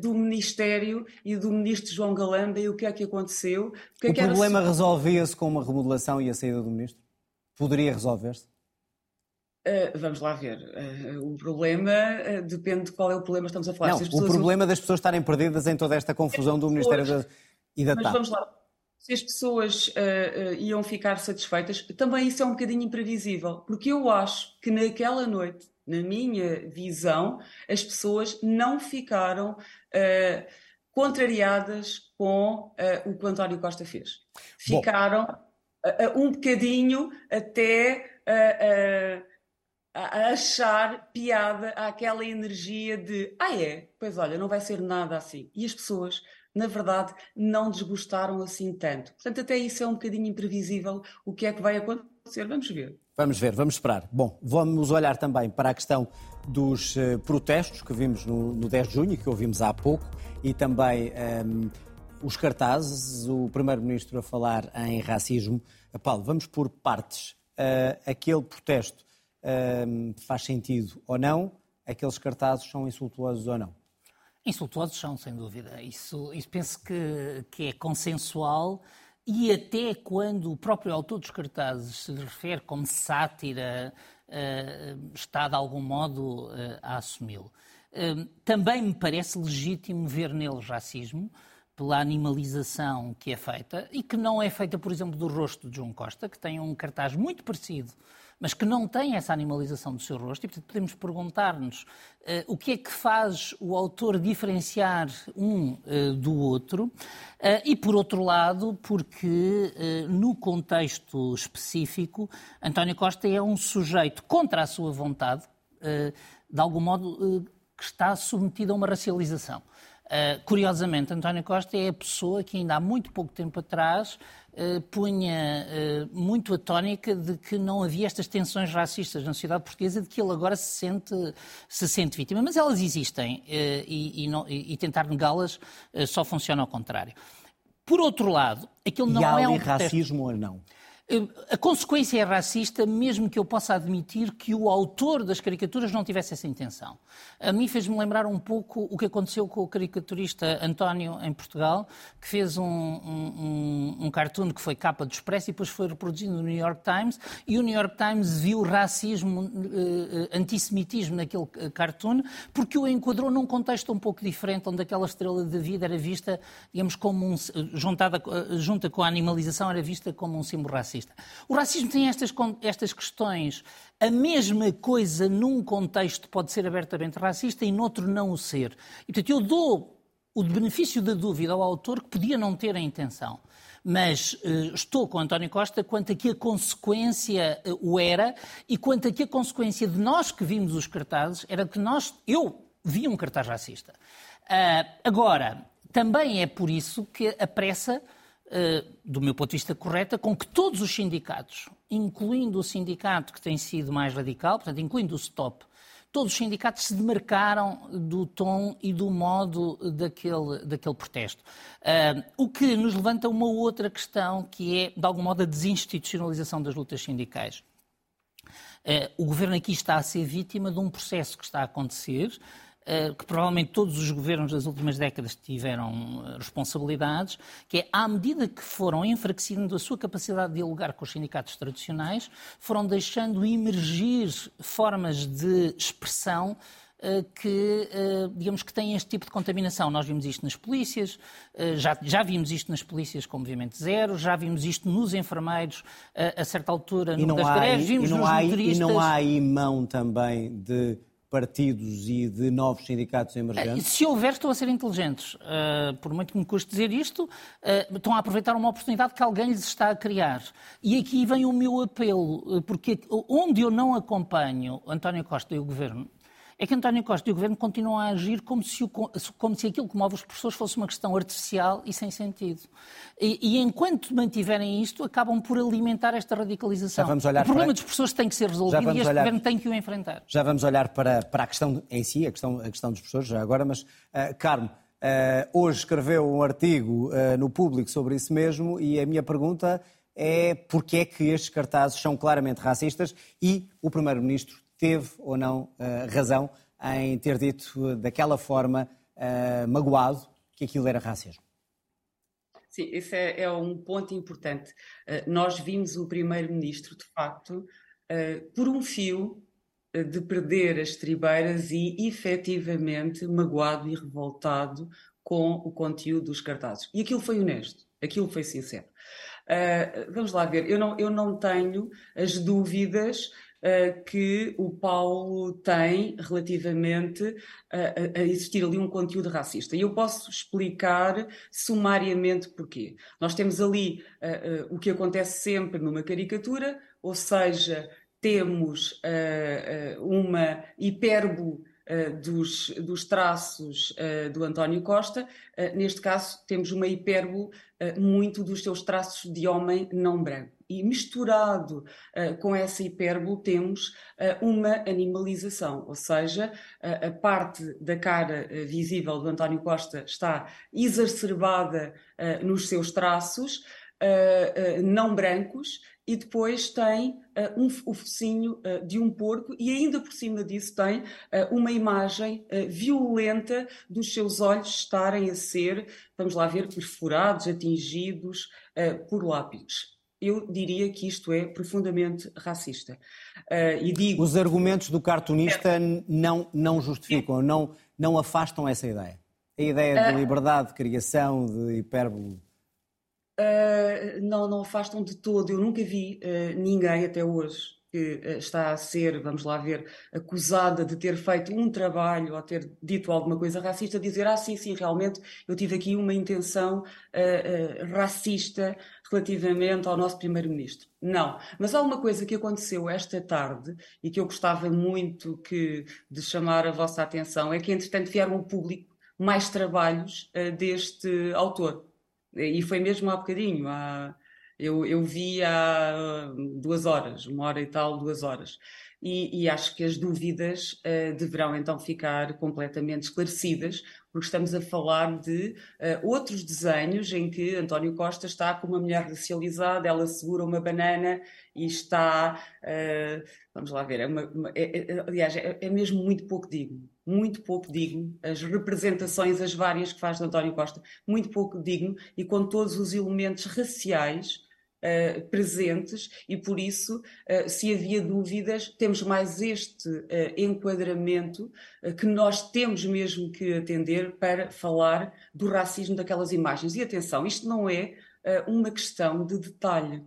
[0.00, 3.72] do Ministério e do Ministro João Galamba e o que é que aconteceu.
[4.04, 7.00] O, o problema resolvia-se com uma remodelação e a saída do Ministro?
[7.56, 8.51] Poderia resolver-se?
[9.64, 10.58] Uh, vamos lá ver.
[10.58, 13.92] Uh, o problema uh, depende de qual é o problema que estamos a falar.
[13.92, 17.24] Não, o problema das pessoas estarem perdidas em toda esta confusão do Ministério da...
[17.76, 18.12] e da Mas TAP.
[18.12, 18.52] vamos lá.
[18.98, 19.92] Se as pessoas
[20.58, 25.68] iam ficar satisfeitas, também isso é um bocadinho imprevisível, porque eu acho que naquela noite,
[25.84, 29.56] na minha visão, as pessoas não ficaram
[30.92, 32.72] contrariadas com
[33.04, 34.20] o que o António Costa fez.
[34.56, 35.26] Ficaram
[36.14, 38.08] um bocadinho até
[39.94, 45.50] a achar piada àquela energia de ah é, pois olha, não vai ser nada assim.
[45.54, 46.22] E as pessoas,
[46.54, 49.12] na verdade, não desgostaram assim tanto.
[49.12, 52.46] Portanto, até isso é um bocadinho imprevisível o que é que vai acontecer.
[52.46, 52.98] Vamos ver.
[53.14, 54.08] Vamos ver, vamos esperar.
[54.10, 56.08] Bom, vamos olhar também para a questão
[56.48, 60.04] dos uh, protestos que vimos no, no 10 de junho, que ouvimos há pouco,
[60.42, 61.70] e também um, ehm,
[62.22, 65.62] os cartazes, o Primeiro-Ministro a falar em racismo.
[66.02, 67.36] Paulo, vamos por partes.
[67.52, 69.04] Uh, aquele protesto
[70.26, 71.52] faz sentido ou não,
[71.86, 73.74] aqueles cartazes são insultuosos ou não?
[74.44, 75.80] Insultuosos são, sem dúvida.
[75.80, 78.82] Isso, isso penso que, que é consensual
[79.26, 83.94] e até quando o próprio autor dos cartazes se refere como sátira,
[84.28, 87.52] uh, está de algum modo uh, a assumi-lo.
[88.42, 91.30] Também me parece legítimo ver neles racismo,
[91.76, 95.76] pela animalização que é feita e que não é feita, por exemplo, do rosto de
[95.76, 97.92] João Costa, que tem um cartaz muito parecido
[98.42, 101.86] mas que não tem essa animalização do seu rosto, e portanto podemos perguntar-nos uh,
[102.48, 106.90] o que é que faz o autor diferenciar um uh, do outro, uh,
[107.64, 109.72] e por outro lado, porque
[110.08, 112.28] no contexto específico,
[112.60, 115.44] António Costa é um sujeito contra a sua vontade,
[116.50, 119.62] de algum modo que está submetido a uma racialização.
[120.44, 124.18] Curiosamente, António Costa é a pessoa que ainda há muito pouco tempo atrás
[124.90, 130.02] punha uh, muito a tónica de que não havia estas tensões racistas na sociedade portuguesa,
[130.02, 131.14] de que ele agora se sente,
[131.68, 132.42] se sente vítima.
[132.42, 135.58] Mas elas existem e, e, não, e, tentar negá-las
[136.06, 137.14] só funciona ao contrário.
[137.84, 140.60] Por outro lado, aquilo não e há é um racismo ou não?
[141.50, 146.02] A consequência é racista, mesmo que eu possa admitir que o autor das caricaturas não
[146.02, 146.96] tivesse essa intenção.
[147.38, 151.86] A mim fez-me lembrar um pouco o que aconteceu com o caricaturista António em Portugal,
[152.18, 156.32] que fez um, um, um cartoon que foi capa do Expresso e depois foi reproduzido
[156.32, 161.68] no New York Times, e o New York Times viu racismo, uh, antissemitismo naquele eh,
[161.68, 162.22] cartoon,
[162.54, 166.40] porque o enquadrou num contexto um pouco diferente, onde aquela estrela de vida era vista,
[166.72, 167.36] digamos, como um,
[167.74, 168.22] juntada,
[168.52, 171.14] junta com a animalização, era vista como um símbolo racista racista.
[171.48, 173.64] O racismo tem estas, estas questões.
[174.00, 178.76] A mesma coisa num contexto pode ser abertamente racista e noutro não o ser.
[179.02, 179.98] E, portanto, eu dou
[180.34, 183.40] o benefício da dúvida ao autor que podia não ter a intenção.
[183.84, 188.34] Mas uh, estou com António Costa quanto a que a consequência uh, o era
[188.68, 192.14] e quanto a que a consequência de nós que vimos os cartazes era que nós,
[192.26, 193.92] eu vi um cartaz racista.
[194.44, 198.00] Uh, agora, também é por isso que a pressa
[199.04, 203.40] do meu ponto de vista, correta, com que todos os sindicatos, incluindo o sindicato que
[203.40, 205.64] tem sido mais radical, portanto, incluindo o STOP,
[206.12, 211.42] todos os sindicatos se demarcaram do tom e do modo daquele, daquele protesto.
[211.80, 216.62] Uh, o que nos levanta uma outra questão, que é, de algum modo, a desinstitucionalização
[216.62, 217.64] das lutas sindicais.
[218.84, 222.30] Uh, o governo aqui está a ser vítima de um processo que está a acontecer,
[222.30, 222.71] eh,
[223.16, 228.48] que provavelmente todos os governos das últimas décadas tiveram eh, responsabilidades, que é, à medida
[228.48, 234.28] que foram enfraquecendo a sua capacidade de dialogar com os sindicatos tradicionais, foram deixando emergir
[234.60, 236.56] formas de expressão
[236.98, 237.88] eh, que,
[238.36, 239.90] digamos, que têm este tipo de contaminação.
[239.90, 241.18] Nós vimos isto nas polícias,
[241.76, 245.82] já, já vimos isto nas polícias com Movimento Zero, já vimos isto nos enfermeiros
[246.36, 248.76] a, certa altura, no das greves, vimos e nos há, motoristas...
[248.76, 250.98] E não há aí mão também de
[251.32, 253.86] partidos e de novos sindicatos emergentes?
[253.86, 255.34] Se houver, estão a ser inteligentes.
[255.36, 259.22] Uh, por muito que me custe dizer isto, uh, estão a aproveitar uma oportunidade que
[259.22, 260.42] alguém lhes está a criar.
[260.82, 265.64] E aqui vem o meu apelo, porque onde eu não acompanho António Costa e o
[265.64, 266.06] Governo,
[266.62, 269.66] é que António Costa e o Governo continuam a agir como se, o, como se
[269.66, 272.60] aquilo que move os professores fosse uma questão artificial e sem sentido.
[273.20, 277.04] E, e, enquanto mantiverem isto, acabam por alimentar esta radicalização.
[277.04, 277.72] o problema para...
[277.72, 279.24] dos professores tem que ser resolvido e este olhar...
[279.24, 280.22] Governo tem que o enfrentar.
[280.28, 283.26] Já vamos olhar para, para a questão em si, a questão, a questão dos professores,
[283.26, 288.32] já agora, mas, uh, Carmo, uh, hoje escreveu um artigo uh, no público sobre isso
[288.32, 289.82] mesmo e a minha pergunta
[290.14, 295.72] é porque é que estes cartazes são claramente racistas e o Primeiro-Ministro teve ou não
[295.78, 296.50] uh, razão
[296.96, 301.40] em ter dito daquela forma, uh, magoado, que aquilo era racismo.
[302.68, 304.72] Sim, esse é, é um ponto importante.
[305.08, 307.64] Uh, nós vimos o primeiro-ministro, de facto,
[308.54, 309.42] por um fio
[309.94, 314.90] de perder as tribeiras e efetivamente magoado e revoltado
[315.24, 316.90] com o conteúdo dos cartazes.
[316.92, 318.84] E aquilo foi honesto, aquilo foi sincero.
[319.42, 325.52] Uh, vamos lá ver, eu não, eu não tenho as dúvidas uh, que o Paulo
[325.52, 327.34] tem relativamente
[327.72, 329.76] a, a, existir ali um conteúdo racista.
[329.76, 332.96] E eu posso explicar sumariamente porquê.
[333.20, 337.88] Nós temos ali uh, o que acontece sempre numa caricatura, ou seja,
[338.20, 339.00] temos
[339.98, 341.64] uma hipérbole
[342.22, 345.28] dos, dos, traços uh, do António Costa.
[345.58, 347.50] Uh, neste caso, temos uma hipérbole
[347.98, 351.84] muito dos seus traços de homem não branco e misturado
[352.16, 356.52] uh, com essa hipérbole temos uh, uma animalização, ou seja,
[356.82, 361.94] uh, a parte da cara visível do António Costa está exacerbada
[362.42, 363.64] nos seus traços
[364.82, 367.20] não brancos e depois tem
[367.56, 371.04] um, o focinho de um porco e ainda por cima disso tem
[371.50, 375.86] uma imagem violenta dos seus olhos estarem a ser,
[376.18, 378.48] vamos lá ver, perfurados, atingidos
[379.08, 382.96] por lápis eu diria que isto é profundamente racista.
[383.50, 384.22] Uh, e digo...
[384.22, 385.80] Os argumentos do cartunista é.
[385.80, 389.18] não, não justificam, não, não afastam essa ideia.
[389.58, 392.40] A ideia de liberdade, de criação, de hipérbole.
[393.38, 395.50] Uh, não, não afastam de todo.
[395.50, 400.82] Eu nunca vi uh, ninguém até hoje que está a ser, vamos lá ver, acusada
[400.82, 404.74] de ter feito um trabalho ou ter dito alguma coisa racista, dizer, ah, sim, sim,
[404.74, 408.74] realmente eu tive aqui uma intenção uh, uh, racista
[409.10, 410.88] relativamente ao nosso primeiro-ministro.
[411.02, 411.38] Não.
[411.58, 416.22] Mas há uma coisa que aconteceu esta tarde e que eu gostava muito que, de
[416.22, 421.91] chamar a vossa atenção, é que, entretanto, vieram ao público mais trabalhos uh, deste autor.
[422.36, 424.14] E foi mesmo há bocadinho, há,
[424.58, 428.58] eu, eu vi há duas horas, uma hora e tal, duas horas.
[429.02, 434.60] E, e acho que as dúvidas uh, deverão então ficar completamente esclarecidas, porque estamos a
[434.60, 440.06] falar de uh, outros desenhos em que António Costa está com uma mulher racializada, ela
[440.06, 441.20] segura uma banana
[441.56, 442.40] e está.
[442.62, 446.48] Uh, vamos lá ver, é uma, uma, é, é, aliás, é, é, mesmo muito pouco
[446.48, 446.88] digno.
[447.04, 451.96] Muito pouco digno, as representações, as várias que faz de António Costa, muito pouco digno
[452.16, 454.40] e com todos os elementos raciais
[454.82, 461.50] uh, presentes e por isso, uh, se havia dúvidas, temos mais este uh, enquadramento
[461.98, 466.74] que nós temos mesmo que atender para falar do racismo daquelas imagens.
[466.74, 467.94] E atenção, isto não é
[468.46, 470.04] uma questão de detalhe.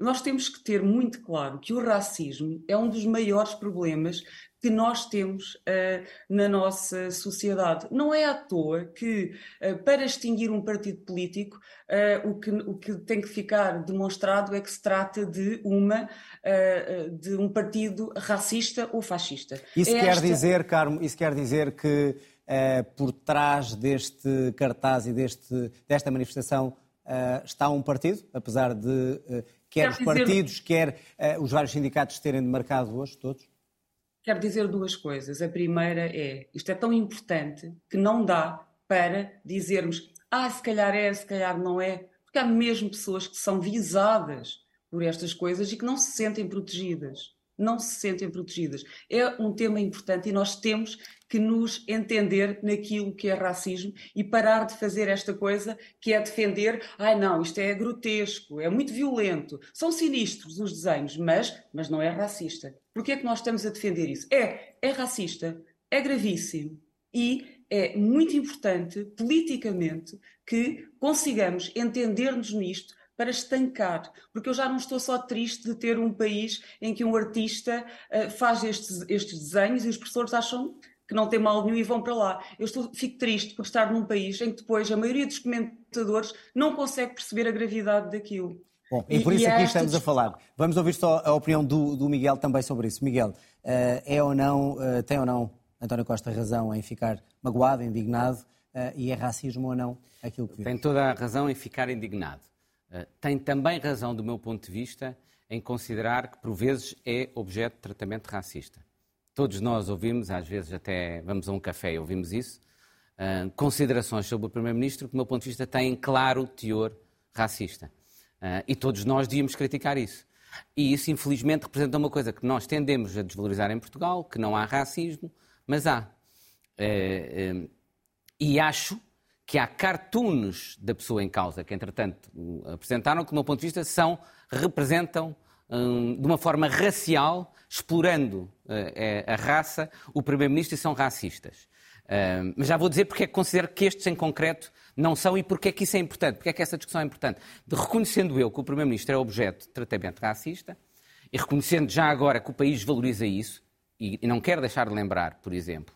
[0.00, 4.22] Nós temos que ter muito claro que o racismo é um dos maiores problemas
[4.60, 7.86] que nós temos uh, na nossa sociedade.
[7.90, 9.32] Não é à toa que,
[9.62, 14.54] uh, para extinguir um partido político, uh, o, que, o que tem que ficar demonstrado
[14.54, 16.08] é que se trata de, uma,
[17.12, 19.60] de um partido racista ou fascista.
[19.76, 20.26] Isso é quer esta...
[20.26, 22.16] dizer, Carmo, isso quer dizer que
[22.96, 26.76] por trás deste cartaz e deste, desta manifestação
[27.44, 30.64] está um partido, apesar de quer, quer os partidos, dizer...
[30.64, 31.00] quer
[31.40, 33.48] os vários sindicatos terem demarcado hoje, todos?
[34.22, 35.40] Quero dizer duas coisas.
[35.40, 40.94] A primeira é: isto é tão importante que não dá para dizermos, ah, se calhar
[40.94, 45.72] é, se calhar não é, porque há mesmo pessoas que são visadas por estas coisas
[45.72, 47.34] e que não se sentem protegidas.
[47.60, 48.82] Não se sentem protegidas.
[49.08, 54.24] É um tema importante e nós temos que nos entender naquilo que é racismo e
[54.24, 58.92] parar de fazer esta coisa que é defender, ai não, isto é grotesco, é muito
[58.92, 62.74] violento, são sinistros os desenhos, mas, mas não é racista.
[62.92, 64.26] Porquê é que nós estamos a defender isso?
[64.32, 66.80] É, é racista, é gravíssimo
[67.14, 74.76] e é muito importante politicamente que consigamos entender-nos nisto para estancar, porque eu já não
[74.76, 79.38] estou só triste de ter um país em que um artista uh, faz estes, estes
[79.38, 80.74] desenhos e os professores acham
[81.06, 82.42] que não tem mal nenhum e vão para lá.
[82.58, 86.32] Eu estou, fico triste por estar num país em que depois a maioria dos comentadores
[86.54, 88.58] não consegue perceber a gravidade daquilo.
[88.90, 90.38] Bom, e, e por isso e aqui estamos a falar.
[90.56, 93.04] Vamos ouvir só a opinião do, do Miguel também sobre isso.
[93.04, 97.82] Miguel, uh, é ou não, uh, tem ou não António Costa razão em ficar magoado,
[97.82, 98.38] indignado,
[98.74, 102.49] uh, e é racismo ou não aquilo que Tem toda a razão em ficar indignado.
[103.20, 105.16] Tem também razão, do meu ponto de vista,
[105.48, 108.84] em considerar que, por vezes, é objeto de tratamento racista.
[109.34, 112.60] Todos nós ouvimos, às vezes até vamos a um café e ouvimos isso,
[113.54, 116.96] considerações sobre o Primeiro-Ministro que, do meu ponto de vista, têm claro teor
[117.34, 117.92] racista.
[118.40, 120.26] Uh, e todos nós devíamos criticar isso.
[120.76, 124.56] E isso, infelizmente, representa uma coisa que nós tendemos a desvalorizar em Portugal, que não
[124.56, 125.30] há racismo,
[125.66, 126.10] mas há.
[128.38, 129.00] E acho
[129.50, 132.30] que há cartoons da pessoa em causa, que entretanto
[132.72, 134.16] apresentaram, que do meu ponto de vista são,
[134.48, 135.34] representam
[135.68, 138.48] um, de uma forma racial, explorando
[139.26, 141.66] a raça, o Primeiro-Ministro e são racistas.
[142.56, 145.42] mas já vou dizer porque é que considero que estes em concreto não são e
[145.42, 147.40] porque é que isso é importante, porque é que essa discussão é importante.
[147.66, 150.78] De, reconhecendo eu que o Primeiro-Ministro é objeto de tratamento racista
[151.32, 153.64] e reconhecendo já agora que o país valoriza isso,
[153.98, 155.92] e, e não quero deixar de lembrar, por exemplo,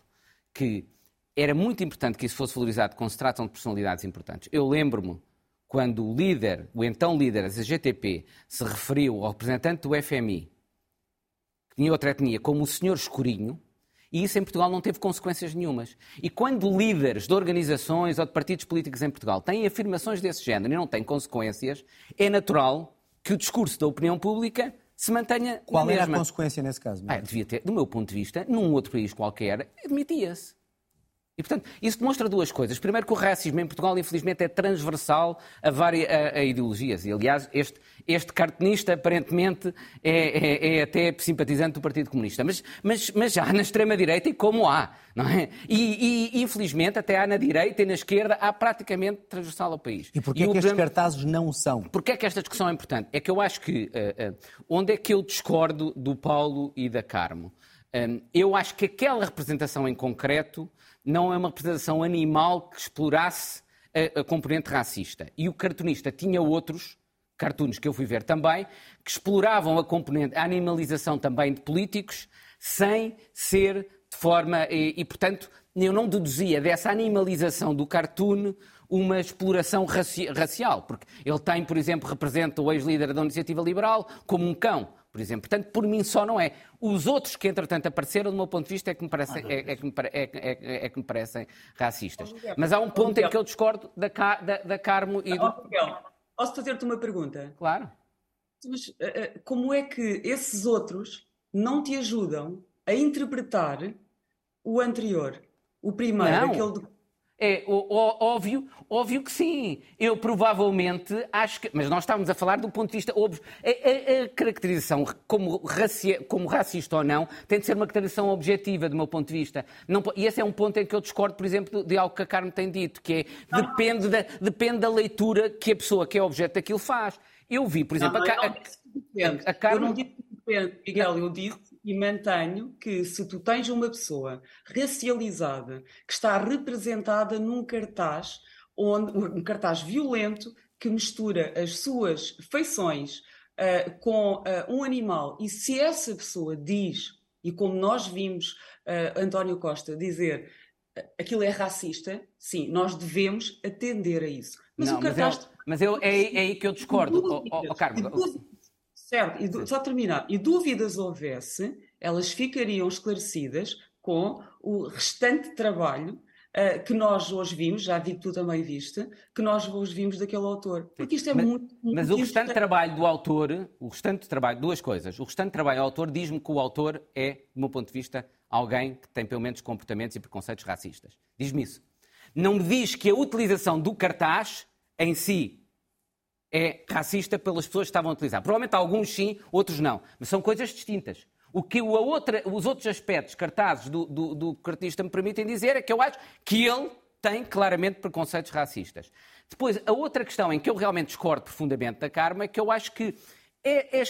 [0.53, 0.93] que
[1.35, 4.47] era muito importante que isso fosse valorizado quando se tratam de personalidades importantes.
[4.51, 5.21] Eu lembro-me
[5.67, 10.51] quando o líder, o então líder da CGTP, se referiu ao representante do FMI,
[11.69, 13.59] que tinha outra etnia, como o senhor Escurinho,
[14.11, 15.97] e isso em Portugal não teve consequências nenhumas.
[16.23, 20.73] E quando líderes de organizações ou de partidos políticos em Portugal têm afirmações desse género
[20.73, 21.83] e não têm consequências,
[22.17, 26.79] é natural que o discurso da opinião pública se mantenha Qual era a consequência nesse
[26.79, 27.03] caso?
[27.07, 30.55] Ah, devia ter, do meu ponto de vista, num outro país qualquer, admitia-se.
[31.37, 32.79] E, portanto, isso demonstra duas coisas.
[32.79, 37.05] Primeiro, que o racismo em Portugal, infelizmente, é transversal a, várias, a, a ideologias.
[37.05, 42.41] E, aliás, este, este cartunista, aparentemente, é, é, é, até simpatizante do Partido Comunista.
[42.41, 45.49] Mas, mas, mas já há na extrema-direita e como há, não é?
[45.67, 50.09] E, e, infelizmente, até há na direita e na esquerda, há praticamente transversal ao país.
[50.15, 51.81] E porquê é que estes cartazes não são?
[51.83, 53.09] Porquê é que esta discussão é importante?
[53.11, 53.91] É que eu acho que...
[53.93, 54.37] Uh, uh,
[54.69, 57.51] onde é que eu discordo do Paulo e da Carmo?
[57.93, 60.69] Um, eu acho que aquela representação em concreto
[61.05, 63.61] não é uma representação animal que explorasse
[63.93, 65.31] a, a componente racista.
[65.37, 66.97] E o cartunista tinha outros
[67.37, 68.65] cartoons que eu fui ver também,
[69.03, 72.27] que exploravam a componente, a animalização também de políticos,
[72.59, 74.65] sem ser de forma.
[74.69, 78.53] E, e, portanto, eu não deduzia dessa animalização do cartoon
[78.89, 84.07] uma exploração raci racial, porque ele tem, por exemplo, representa o ex-líder da Iniciativa Liberal
[84.25, 84.89] como um cão.
[85.15, 85.49] Por exemplo.
[85.49, 86.51] Portanto, por mim só não é.
[86.77, 89.71] Os outros que, entretanto, apareceram, do meu ponto de vista, é que me parecem, é,
[89.71, 92.35] é que me, é, é, é que me parecem racistas.
[92.57, 95.53] Mas há um ponto em que eu discordo da, da, da Carmo e do...
[96.35, 97.53] Posso fazer-te uma pergunta?
[97.57, 97.89] Claro.
[98.65, 98.93] Mas
[99.45, 103.93] como é que esses outros não te ajudam a interpretar
[104.65, 105.41] o anterior?
[105.81, 106.51] O primeiro, não.
[106.51, 106.94] aquele de
[107.37, 109.81] é óbvio, óbvio que sim.
[109.99, 111.69] Eu provavelmente acho que.
[111.73, 113.41] Mas nós estávamos a falar do ponto de vista óbvio.
[113.63, 118.29] A, a, a caracterização como, racia, como racista ou não tem de ser uma caracterização
[118.29, 119.65] objetiva, do meu ponto de vista.
[119.85, 122.21] Não, e esse é um ponto em que eu discordo, por exemplo, de algo que
[122.21, 126.17] a Carmen tem dito, que é depende da, depende da leitura que a pessoa que
[126.17, 127.19] é objeto daquilo faz.
[127.49, 129.81] Eu vi, por exemplo, não, a, a, a, a Carmen.
[129.81, 133.87] Eu não disse que depende, Miguel, eu disse e mantenho que se tu tens uma
[133.87, 138.39] pessoa racializada que está representada num cartaz,
[138.75, 145.47] onde, um cartaz violento que mistura as suas feições uh, com uh, um animal, e
[145.47, 148.53] se essa pessoa diz, e como nós vimos
[148.87, 150.51] uh, António Costa dizer
[151.19, 154.57] aquilo é racista, sim, nós devemos atender a isso.
[154.75, 155.49] Mas Não, o cartaz.
[155.67, 158.37] Mas, eu, mas eu, é, é aí que eu discordo, oh, oh, Carlos.
[159.05, 160.25] Certo, e só terminar.
[160.27, 167.83] E dúvidas houvesse, elas ficariam esclarecidas com o restante trabalho uh, que nós hoje vimos,
[167.83, 170.91] já vi tu também viste, que nós hoje vimos daquele autor.
[170.97, 171.95] Porque isto é mas, muito, muito.
[171.95, 175.19] Mas o restante trabalho do autor, o restante trabalho, duas coisas.
[175.19, 178.27] O restante trabalho do autor diz-me que o autor é, do meu ponto de vista,
[178.49, 181.15] alguém que tem pelo menos comportamentos e preconceitos racistas.
[181.37, 181.79] Diz-me isso.
[182.33, 184.65] Não me diz que a utilização do cartaz
[184.97, 185.63] em si
[186.51, 188.41] é racista pelas pessoas que estavam a utilizar.
[188.41, 190.01] Provavelmente alguns sim, outros não.
[190.19, 191.27] Mas são coisas distintas.
[191.51, 195.81] O que outra, os outros aspectos cartazes do, do, do cartista me permitem dizer é
[195.81, 199.11] que eu acho que ele tem claramente preconceitos racistas.
[199.49, 202.69] Depois, a outra questão em que eu realmente discordo profundamente da Carma é que eu
[202.69, 203.15] acho que
[203.63, 204.03] é, é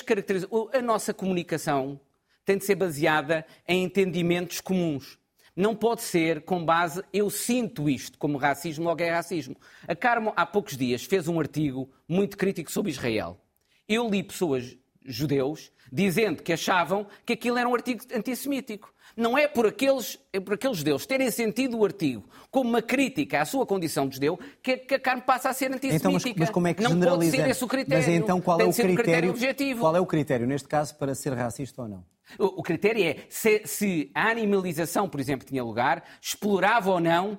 [0.74, 2.00] a nossa comunicação
[2.44, 5.18] tem de ser baseada em entendimentos comuns.
[5.56, 9.56] Não pode ser com base, eu sinto isto como racismo, logo é racismo.
[9.88, 13.40] A Carmo, há poucos dias, fez um artigo muito crítico sobre Israel.
[13.88, 18.94] Eu li pessoas judeus dizendo que achavam que aquilo era um artigo antissemítico.
[19.16, 23.42] Não é por aqueles, é por aqueles judeus terem sentido o artigo como uma crítica
[23.42, 26.10] à sua condição de judeu que, que a carne passa a ser antissemítica.
[26.10, 28.04] Então, mas, mas como é que não pode ser esse o critério.
[28.04, 29.80] Mas então qual é o critério, critério objetivo?
[29.80, 32.06] Qual é o critério, neste caso, para ser racista ou não?
[32.40, 37.38] O, critério é se, se a animalização, por exemplo, tinha lugar, explorava ou não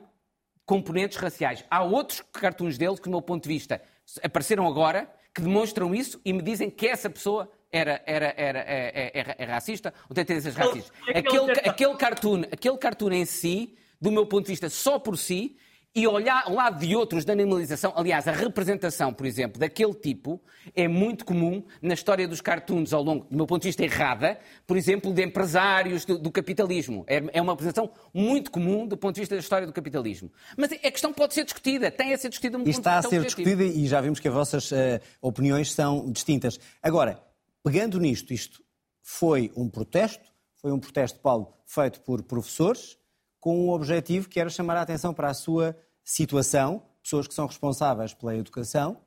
[0.65, 1.65] componentes raciais.
[1.71, 3.83] Há outros cartoons dele que, do meu ponto de vista,
[4.23, 9.11] apareceram agora, que demonstram isso e me dizem que essa pessoa era, era, era, é,
[9.15, 10.93] é, é, é racista ou tem tendências racistas.
[11.09, 15.57] Aquele, aquele, cartoon, aquele cartoon em si, do meu ponto de vista, só por si,
[15.97, 20.39] e olhar ao lado de outros da animalização, aliás, a representação, por exemplo, daquele tipo
[20.75, 24.39] é muito comum na história dos cartoons ao longo, do meu ponto de vista, errada,
[24.67, 27.03] por exemplo, de empresários do, do capitalismo.
[27.07, 30.31] É, é, uma apresentação muito comum do ponto de vista da história do capitalismo.
[30.55, 33.17] Mas a questão pode ser discutida, tem a ser discutida no e está a ser
[33.17, 33.49] objetivo.
[33.49, 34.77] discutida e já vimos que as vossas uh,
[35.23, 36.61] opiniões são distintas.
[36.83, 37.26] Agora,
[37.67, 38.63] pegando nisto, isto
[39.03, 42.97] foi um protesto, foi um protesto, Paulo, feito por professores,
[43.41, 47.45] com um objetivo que era chamar a atenção para a sua situação, pessoas que são
[47.45, 49.01] responsáveis pela educação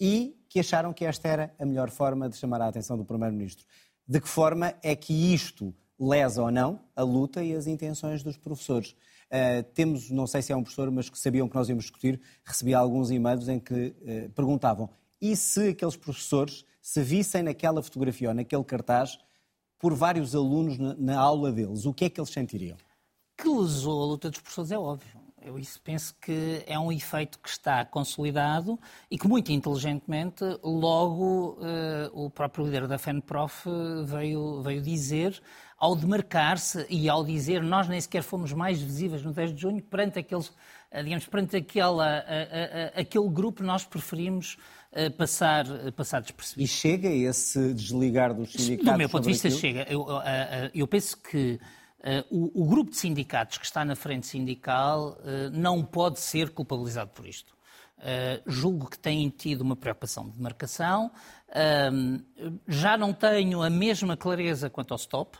[0.00, 3.66] e que acharam que esta era a melhor forma de chamar a atenção do Primeiro-Ministro.
[4.08, 8.38] De que forma é que isto lesa ou não a luta e as intenções dos
[8.38, 8.92] professores?
[9.26, 12.18] Uh, temos, não sei se é um professor, mas que sabiam que nós íamos discutir,
[12.46, 14.88] recebi alguns e-mails em que uh, perguntavam
[15.20, 19.16] e se aqueles professores se vissem naquela fotografia ou naquele cartaz
[19.78, 22.76] por vários alunos na, na aula deles, o que é que eles sentiriam?
[23.38, 25.20] Que lesou a luta dos professores é óbvio.
[25.40, 28.76] Eu isso penso que é um efeito que está consolidado
[29.08, 33.66] e que muito inteligentemente logo uh, o próprio líder da FENPROF
[34.04, 35.40] veio, veio dizer
[35.80, 39.82] ao demarcar-se e ao dizer nós nem sequer fomos mais visíveis no 10 de junho
[39.82, 40.52] perante aqueles,
[40.90, 44.58] eh, digamos, perante aquela, a, a, aquele grupo nós preferimos
[44.92, 45.64] uh, passar,
[45.96, 46.62] passar despercebido.
[46.62, 48.92] E chega esse desligar dos sindicatos?
[48.92, 49.60] Do meu ponto de vista aquilo?
[49.60, 49.86] chega.
[49.90, 50.20] Eu, uh,
[50.74, 51.58] eu penso que
[52.00, 56.48] Uh, o, o, grupo de sindicatos que está na frente sindical uh, não pode ser
[56.48, 57.54] culpabilizado por isto.
[57.98, 61.10] Uh, julgo que têm tido uma preocupação de demarcação.
[62.66, 65.36] já não tenho a mesma clareza quanto ao stop.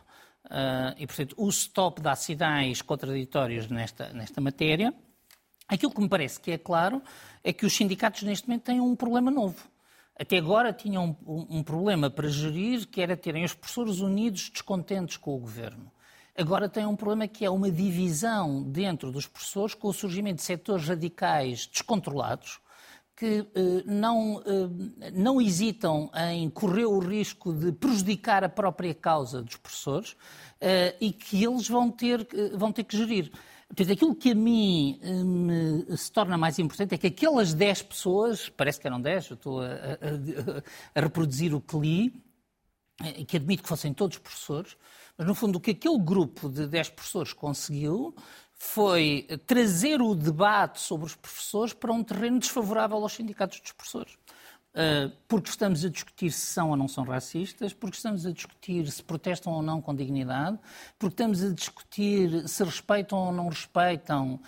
[0.97, 4.93] E, portanto, o stop dá sinais contraditórios nesta, nesta matéria.
[5.67, 7.01] Aquilo que me parece que é claro
[7.43, 9.69] é que os sindicatos neste momento têm um problema novo.
[10.19, 14.49] Até agora tinham um, um, um problema para gerir, que era terem os professores unidos
[14.49, 15.91] descontentes com o governo.
[16.37, 20.43] Agora tem um problema que é uma divisão dentro dos professores com o surgimento de
[20.43, 22.60] setores radicais descontrolados
[23.21, 29.43] que eh, não, eh, não hesitam em correr o risco de prejudicar a própria causa
[29.43, 30.17] dos professores
[30.59, 33.31] eh, e que eles vão ter, vão ter que gerir.
[33.67, 38.49] Portanto, aquilo que a mim me se torna mais importante é que aquelas 10 pessoas,
[38.49, 42.23] parece que eram 10, eu estou a, a, a reproduzir o que li,
[43.27, 44.75] que admito que fossem todos professores,
[45.15, 48.15] mas no fundo o que aquele grupo de 10 professores conseguiu
[48.63, 54.13] foi trazer o debate sobre os professores para um terreno desfavorável aos sindicatos dos professores.
[54.13, 58.89] Uh, porque estamos a discutir se são ou não são racistas, porque estamos a discutir
[58.91, 60.59] se protestam ou não com dignidade,
[60.99, 64.39] porque estamos a discutir se respeitam ou não respeitam uh,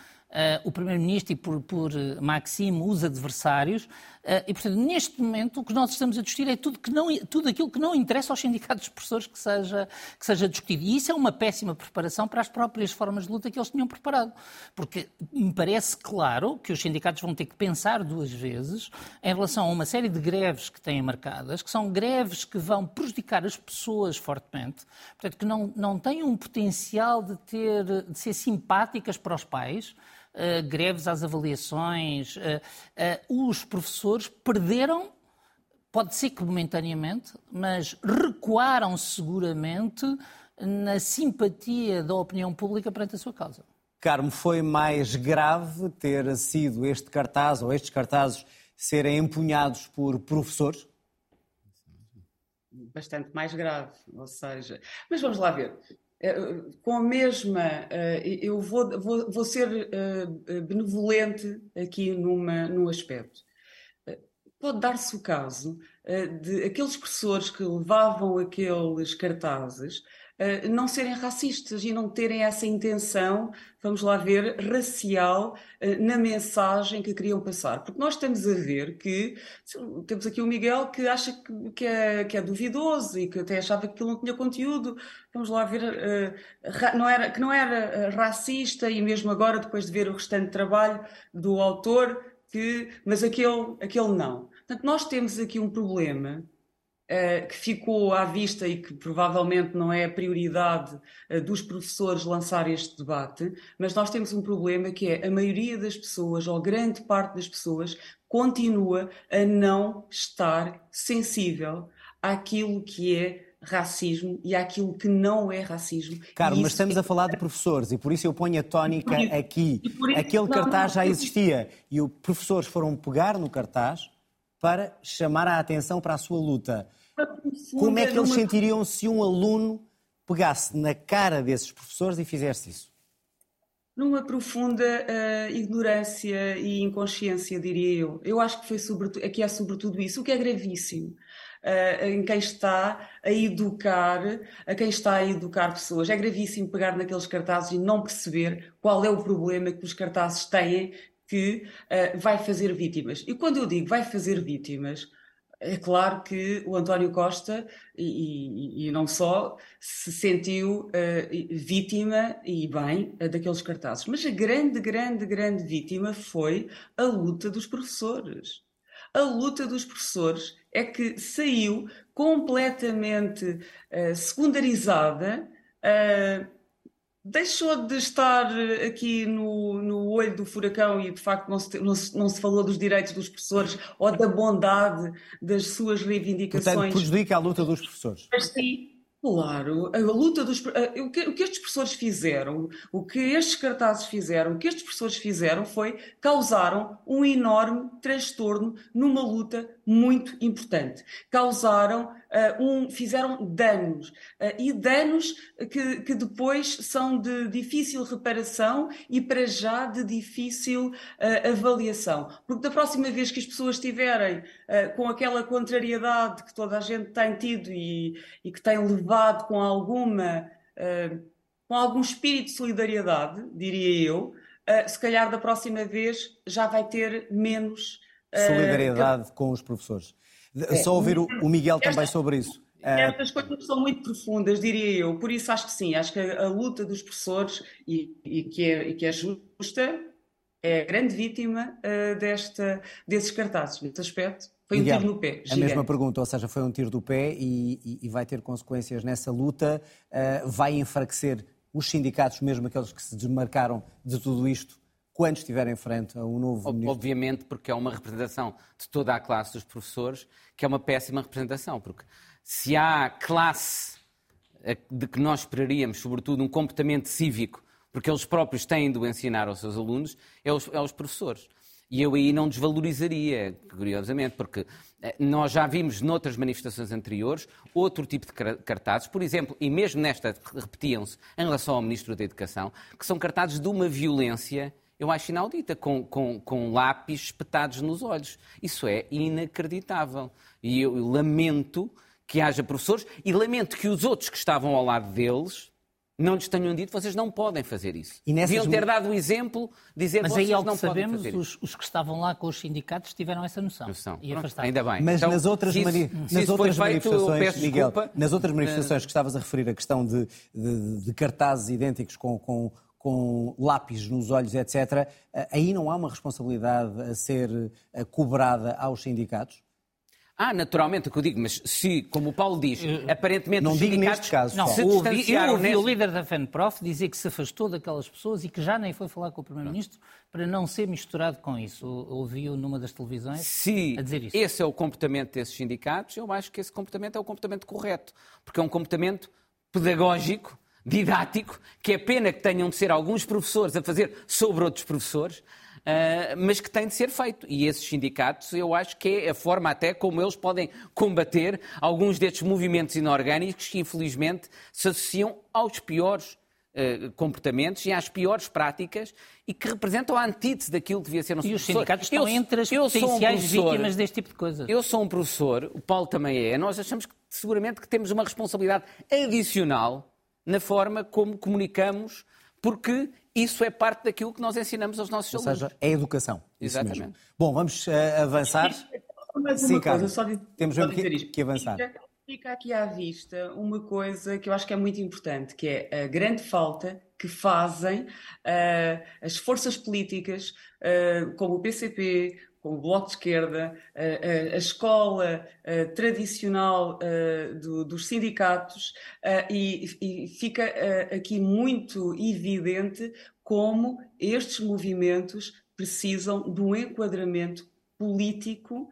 [0.63, 1.91] o Primeiro-Ministro e, por, por
[2.21, 3.89] Maxime, os adversários.
[4.23, 7.13] Uh, e, portanto, neste momento, o que nós estamos a discutir é tudo, que não,
[7.25, 10.81] tudo aquilo que não interessa aos sindicatos de professores que seja, que seja discutido.
[10.81, 13.85] E isso é uma péssima preparação para as próprias formas de luta que eles tinham
[13.85, 14.31] preparado.
[14.73, 18.89] Porque me parece claro que os sindicatos vão ter que pensar duas vezes
[19.21, 22.85] em relação a uma série de greves que têm marcadas, que são greves que vão
[22.85, 24.85] prejudicar as pessoas fortemente,
[25.19, 29.93] portanto, que não, não têm um potencial de, ter, de ser simpáticas para os pais.
[30.33, 32.35] Uh, greves às avaliações.
[32.37, 32.39] Uh,
[33.29, 35.11] uh, os professores perderam,
[35.91, 40.05] pode ser que momentaneamente, mas recuaram seguramente
[40.59, 43.63] na simpatia da opinião pública perante a sua causa.
[43.99, 50.87] Carmo, foi mais grave ter sido este cartaz ou estes cartazes serem empunhados por professores?
[52.71, 54.81] Bastante mais grave, ou seja.
[55.09, 55.77] Mas vamos lá ver.
[56.23, 56.35] Eh,
[56.81, 63.41] com a mesma, eh, eu vou, vou, vou ser eh, benevolente aqui numa, num aspecto.
[64.57, 65.77] Pode dar-se o caso
[66.41, 70.01] de aqueles professores que levavam aqueles cartazes
[70.39, 76.17] eh, não serem racistas e não terem essa intenção, vamos lá ver, racial uh, na
[76.17, 77.83] mensagem que queriam passar.
[77.83, 79.35] Porque nós estamos a ver que
[80.07, 81.33] temos aqui o Miguel que acha
[81.75, 84.97] que, é, que é, duvidoso e que até achava que aquilo não tinha conteúdo.
[85.31, 89.91] Vamos lá ver, uh, não era, que não era racista e mesmo agora, depois de
[89.91, 94.49] ver o restante trabalho do autor, que, mas aquele, aquele não.
[94.67, 96.43] Portanto, nós temos aqui um problema
[97.47, 100.99] que ficou à vista e que provavelmente não é a prioridade
[101.29, 105.77] uh, dos professores lançar este debate, mas nós temos um problema que é a maioria
[105.77, 107.97] das pessoas, ou grande parte das pessoas,
[108.27, 111.89] continua a não estar sensível
[112.21, 116.19] àquilo que é racismo e àquilo que não é racismo.
[116.35, 116.99] Carlos, mas estamos é...
[116.99, 119.81] a falar de professores e por isso eu ponho a tónica isso, aqui.
[120.15, 124.09] Aquele cartaz já existia e os professores foram pegar no cartaz
[124.63, 126.87] para chamar a atenção para a sua luta.
[127.77, 129.85] Como é que eles sentiriam se um aluno
[130.25, 132.89] pegasse na cara desses professores e fizesse isso?
[133.93, 138.21] Numa profunda uh, ignorância e inconsciência, diria eu.
[138.23, 141.13] Eu acho que foi sobretudo, aqui é sobretudo isso, o que é gravíssimo.
[141.61, 144.21] Uh, em quem está a educar,
[144.65, 146.09] a quem está a educar pessoas.
[146.09, 150.45] É gravíssimo pegar naqueles cartazes e não perceber qual é o problema que os cartazes
[150.45, 150.93] têm
[151.27, 153.23] que uh, vai fazer vítimas.
[153.27, 155.07] E quando eu digo vai fazer vítimas,
[155.63, 157.65] é claro que o António Costa,
[157.97, 160.91] e, e, e não só, se sentiu uh,
[161.51, 164.05] vítima, e bem, uh, daqueles cartazes.
[164.05, 168.61] Mas a grande, grande, grande vítima foi a luta dos professores.
[169.13, 175.49] A luta dos professores é que saiu completamente uh, secundarizada
[177.23, 178.51] deixou de estar
[178.85, 182.41] aqui no, no olho do furacão e de facto não se, não, se, não se
[182.41, 186.75] falou dos direitos dos professores ou da bondade das suas reivindicações.
[186.75, 188.27] Portanto, prejudica a luta dos professores.
[188.31, 188.93] Mas sim,
[189.23, 190.61] Claro, a luta dos.
[190.97, 194.83] O que, o que estes professores fizeram, o que estes cartazes fizeram, o que estes
[194.83, 201.05] professores fizeram foi causaram um enorme transtorno numa luta muito importante.
[201.31, 202.11] Causaram
[202.59, 202.89] um.
[202.89, 204.09] fizeram danos.
[204.09, 205.33] Uh, e danos
[205.69, 212.29] que, que depois são de difícil reparação e para já de difícil uh, avaliação.
[212.47, 214.43] Porque da próxima vez que as pessoas estiverem
[214.95, 219.59] com aquela contrariedade que toda a gente tem tido e, e que tem levado com
[219.59, 220.49] alguma
[221.67, 224.35] com algum espírito de solidariedade, diria eu,
[224.69, 227.99] uh, se calhar da próxima vez já vai ter menos
[228.33, 230.15] uh, solidariedade com os professores.
[230.55, 230.75] É.
[230.77, 232.61] Só ouvir o, o Miguel Esta, também sobre isso.
[232.81, 235.17] Estas coisas são muito profundas, diria eu.
[235.17, 238.63] Por isso acho que sim, acho que a, a luta dos professores e, e, que
[238.63, 239.99] é, e que é justa
[240.61, 243.81] é a grande vítima uh, desta, desses cartazes.
[243.81, 245.41] Nesse aspecto, foi Miguel, um tiro no pé.
[245.43, 245.53] Gigante.
[245.53, 248.41] A mesma pergunta, ou seja, foi um tiro do pé e, e, e vai ter
[248.41, 249.81] consequências nessa luta.
[250.11, 254.79] Uh, vai enfraquecer os sindicatos, mesmo aqueles que se desmarcaram de tudo isto,
[255.13, 256.91] quando estiver em frente a um novo ministro?
[256.91, 261.21] Obviamente, porque é uma representação de toda a classe dos professores, que é uma péssima
[261.21, 262.03] representação, porque
[262.43, 263.97] se há classe
[264.63, 269.05] eh, de que nós esperaríamos, sobretudo, um comportamento cívico, porque eles próprios têm de o
[269.05, 271.47] ensinar aos seus alunos, é os, é os professores.
[271.91, 274.65] E eu aí não desvalorizaria, curiosamente, porque
[274.99, 278.33] eh, nós já vimos noutras manifestações anteriores outro tipo de
[278.63, 283.19] cartazes, por exemplo, e mesmo nesta repetiam-se em relação ao Ministro da Educação, que são
[283.19, 288.37] cartazes de uma violência, eu acho inaudita, com, com, com lápis espetados nos olhos.
[288.61, 290.31] Isso é inacreditável.
[290.61, 291.91] E eu lamento
[292.27, 295.73] que haja professores e lamento que os outros que estavam ao lado deles
[296.17, 298.21] não lhes tenham dito, vocês não podem fazer isso.
[298.25, 298.51] E nessas...
[298.51, 301.57] Deviam ter dado o exemplo, dizer Mas vocês aí, ao não sabemos, podem fazer os,
[301.61, 303.87] os, que estavam lá com os sindicatos tiveram essa noção.
[303.87, 304.19] noção.
[304.21, 304.67] E afastaram.
[304.67, 305.01] Ainda bem.
[305.01, 306.09] Mas então, nas outras, mani...
[306.31, 310.27] nas outras feito, manifestações, Miguel, nas outras manifestações que estavas a referir, a questão de,
[310.53, 312.71] de, de cartazes idênticos com, com,
[313.03, 315.07] com lápis nos olhos, etc.,
[315.51, 317.69] aí não há uma responsabilidade a ser
[318.09, 319.61] cobrada aos sindicatos?
[320.35, 323.73] Ah, naturalmente, o que eu digo, mas se, como o Paulo diz, uh, aparentemente não
[323.73, 325.75] os digo neste caso, não, se ouvi, eu ouvi nesse...
[325.75, 329.07] o líder da FENPROF dizer que se afastou daquelas pessoas e que já nem foi
[329.07, 329.99] falar com o Primeiro-Ministro
[330.31, 331.85] para não ser misturado com isso.
[331.85, 334.35] Ouviu numa das televisões se a dizer isso.
[334.35, 338.11] esse é o comportamento desses sindicatos, eu acho que esse comportamento é o comportamento correto,
[338.43, 339.29] porque é um comportamento
[339.71, 344.83] pedagógico, didático, que é pena que tenham de ser alguns professores a fazer sobre outros
[344.83, 347.45] professores, uh, mas que tem de ser feito.
[347.49, 352.19] E esses sindicatos, eu acho que é a forma até como eles podem combater alguns
[352.19, 356.37] destes movimentos inorgânicos que, infelizmente, se associam aos piores
[356.75, 359.13] Uh, comportamentos e às piores práticas
[359.47, 362.33] e que representam a antítese daquilo que devia ser um E os sindicatos estão eu,
[362.33, 364.67] entre as potenciais um vítimas deste tipo de coisas.
[364.67, 368.23] Eu sou um professor, o Paulo também é, nós achamos que seguramente que temos uma
[368.23, 370.12] responsabilidade adicional
[370.45, 372.25] na forma como comunicamos,
[372.61, 375.61] porque isso é parte daquilo que nós ensinamos aos nossos Ou alunos.
[375.61, 376.43] Ou seja, é educação.
[376.59, 376.99] Exatamente.
[376.99, 377.15] Mesmo.
[377.37, 377.91] Bom, vamos uh,
[378.21, 378.71] avançar.
[379.35, 381.77] Mas Sim, coisa, só de, Temos só que, que avançar.
[382.25, 386.03] Fica aqui à vista uma coisa que eu acho que é muito importante, que é
[386.03, 392.81] a grande falta que fazem uh, as forças políticas, uh, como o PCP, com o
[392.81, 395.45] Bloco de Esquerda, a, escola
[395.95, 396.97] tradicional
[397.85, 398.93] dos sindicatos,
[399.51, 400.63] e, e, fica
[401.13, 408.89] aqui muito evidente como estes movimentos precisam de um enquadramento político,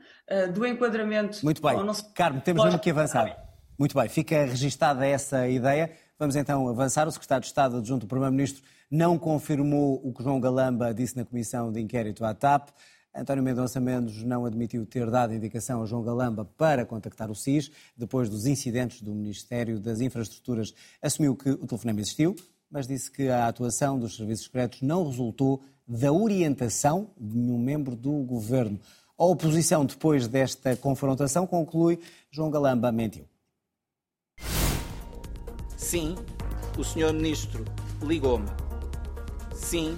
[0.53, 1.39] do enquadramento.
[1.41, 2.13] Muito bem, nosso...
[2.13, 3.33] Carmo, temos mesmo que avançar.
[3.79, 5.91] Muito bem, fica registada essa ideia.
[6.19, 7.07] Vamos então avançar.
[7.07, 8.61] O secretário de Estado adjunto do Primeiro-Ministro
[8.91, 12.69] não confirmou o que João Galamba disse na comissão de inquérito à TAP.
[13.13, 17.69] António Mendonça Mendes não admitiu ter dado indicação a João Galamba para contactar o SIS.
[17.95, 22.35] Depois dos incidentes do Ministério das Infraestruturas, assumiu que o telefonema existiu,
[22.69, 27.97] mas disse que a atuação dos serviços secretos não resultou da orientação de nenhum membro
[27.97, 28.79] do governo.
[29.17, 31.99] A oposição, depois desta confrontação, conclui
[32.31, 33.25] João Galamba mentiu.
[35.75, 36.15] Sim,
[36.77, 37.65] o senhor ministro
[38.01, 38.47] ligou-me.
[39.53, 39.97] Sim,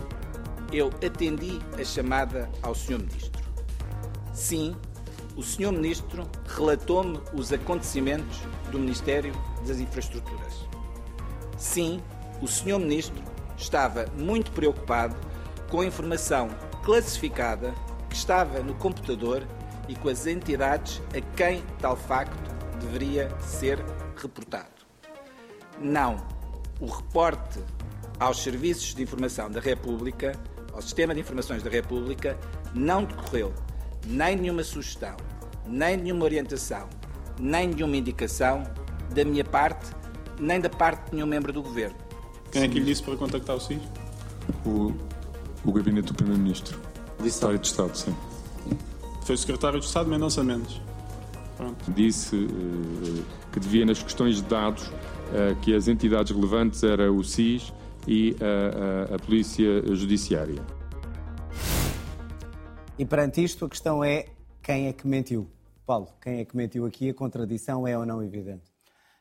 [0.74, 2.98] eu atendi a chamada ao Sr.
[2.98, 3.44] Ministro.
[4.34, 4.76] Sim,
[5.38, 5.72] o Sr.
[5.72, 8.40] Ministro relatou-me os acontecimentos
[8.72, 9.34] do Ministério
[9.68, 10.68] das Infraestruturas.
[11.58, 12.02] Sim,
[12.42, 12.80] o Sr.
[12.80, 13.24] Ministro
[13.56, 15.16] estava muito preocupado
[15.70, 16.50] com a informação
[16.84, 17.74] classificada
[18.10, 19.44] que estava no computador
[19.88, 23.80] e com as entidades a quem tal facto deveria ser
[24.16, 24.70] reportado.
[25.80, 26.18] Não,
[26.80, 27.60] o reporte
[28.20, 30.34] aos serviços de informação da República
[30.74, 32.38] ao Sistema de Informações da República
[32.74, 33.54] não decorreu
[34.06, 35.16] nem nenhuma sugestão,
[35.66, 36.90] nem nenhuma orientação,
[37.40, 38.64] nem nenhuma indicação
[39.14, 39.92] da minha parte,
[40.40, 41.96] nem da parte de nenhum membro do Governo.
[42.52, 43.82] Quem é que lhe disse para contactar o SIS?
[44.66, 44.94] O,
[45.64, 46.78] o Gabinete do Primeiro-Ministro.
[47.18, 48.16] Secretário de Estado, sim.
[49.24, 50.82] Foi o Secretário de Estado Mendonça Mendes.
[51.56, 51.92] Pronto.
[51.92, 57.24] Disse uh, que devia, nas questões de dados, uh, que as entidades relevantes era o
[57.24, 57.72] SIS
[58.08, 60.62] e a, a, a Polícia Judiciária.
[62.98, 64.28] E perante isto, a questão é
[64.62, 65.50] quem é que mentiu?
[65.86, 67.10] Paulo, quem é que mentiu aqui?
[67.10, 68.74] A contradição é ou não evidente?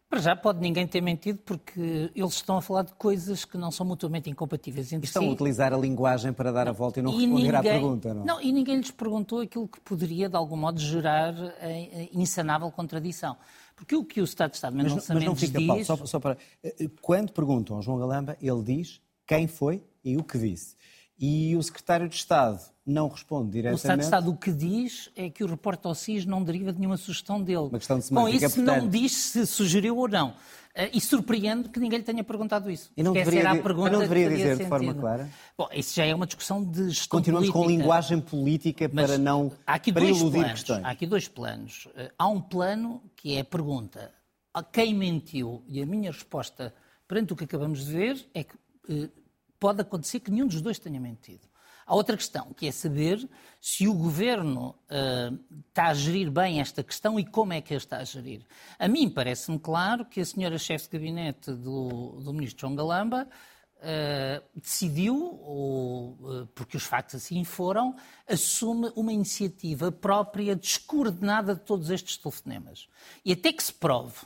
[0.08, 3.70] Para já pode ninguém ter mentido porque eles estão a falar de coisas que não
[3.70, 5.28] são mutuamente incompatíveis entre estão si.
[5.28, 8.12] a utilizar a linguagem para dar a volta e não e responder ninguém, à pergunta,
[8.12, 8.24] não?
[8.26, 13.38] Não, e ninguém lhes perguntou aquilo que poderia, de algum modo, gerar a insanável contradição.
[13.82, 15.66] Porque o que o Estado de Estado Mendonça mas, mas não fica, diz...
[15.66, 16.38] Paulo, só, só para...
[16.62, 20.76] Eh, quando perguntam ao João Galamba, ele diz quem foi e o que disse.
[21.18, 23.80] E o secretário de Estado não responde O diretamente.
[23.82, 26.78] Estado de Estado o que diz é que o reporte ao SIS não deriva de
[26.80, 27.58] nenhuma sugestão dele.
[27.68, 28.90] Uma questão de Com semântica, isso não portanto.
[28.90, 30.34] diz se sugeriu ou não.
[30.74, 32.90] Eh, E surpreende que ninguém lhe tenha perguntado isso.
[32.96, 35.00] E não deveria a pergunta não deveria dizer de forma sentido.
[35.00, 35.30] clara?
[35.56, 37.82] Bom, isso já é uma discussão de gestão Continuamos com política.
[37.82, 40.52] linguagem política para não há aqui para dois iludir planos.
[40.52, 40.84] questões.
[40.84, 41.88] Há aqui dois planos.
[41.94, 44.10] Eh, Há um plano que é a pergunta
[44.54, 45.62] a quem mentiu?
[45.68, 46.74] E a minha resposta
[47.06, 48.54] perante o que acabamos de ver é que
[48.88, 49.08] eh,
[49.60, 51.42] pode acontecer que nenhum dos dois tenha mentido.
[51.86, 53.28] Há outra questão, que é saber
[53.60, 55.30] se o governo eh,
[55.68, 58.44] está a gerir bem esta questão e como é que a está a gerir.
[58.78, 63.28] A mim parece-me claro que a senhora chefe de gabinete do, do ministro João Galamba
[63.80, 67.96] eh, decidiu, ou, eh, porque os factos assim foram,
[68.28, 72.88] assume uma iniciativa própria, descoordenada de todos estes telefonemas.
[73.24, 74.20] E até que se prove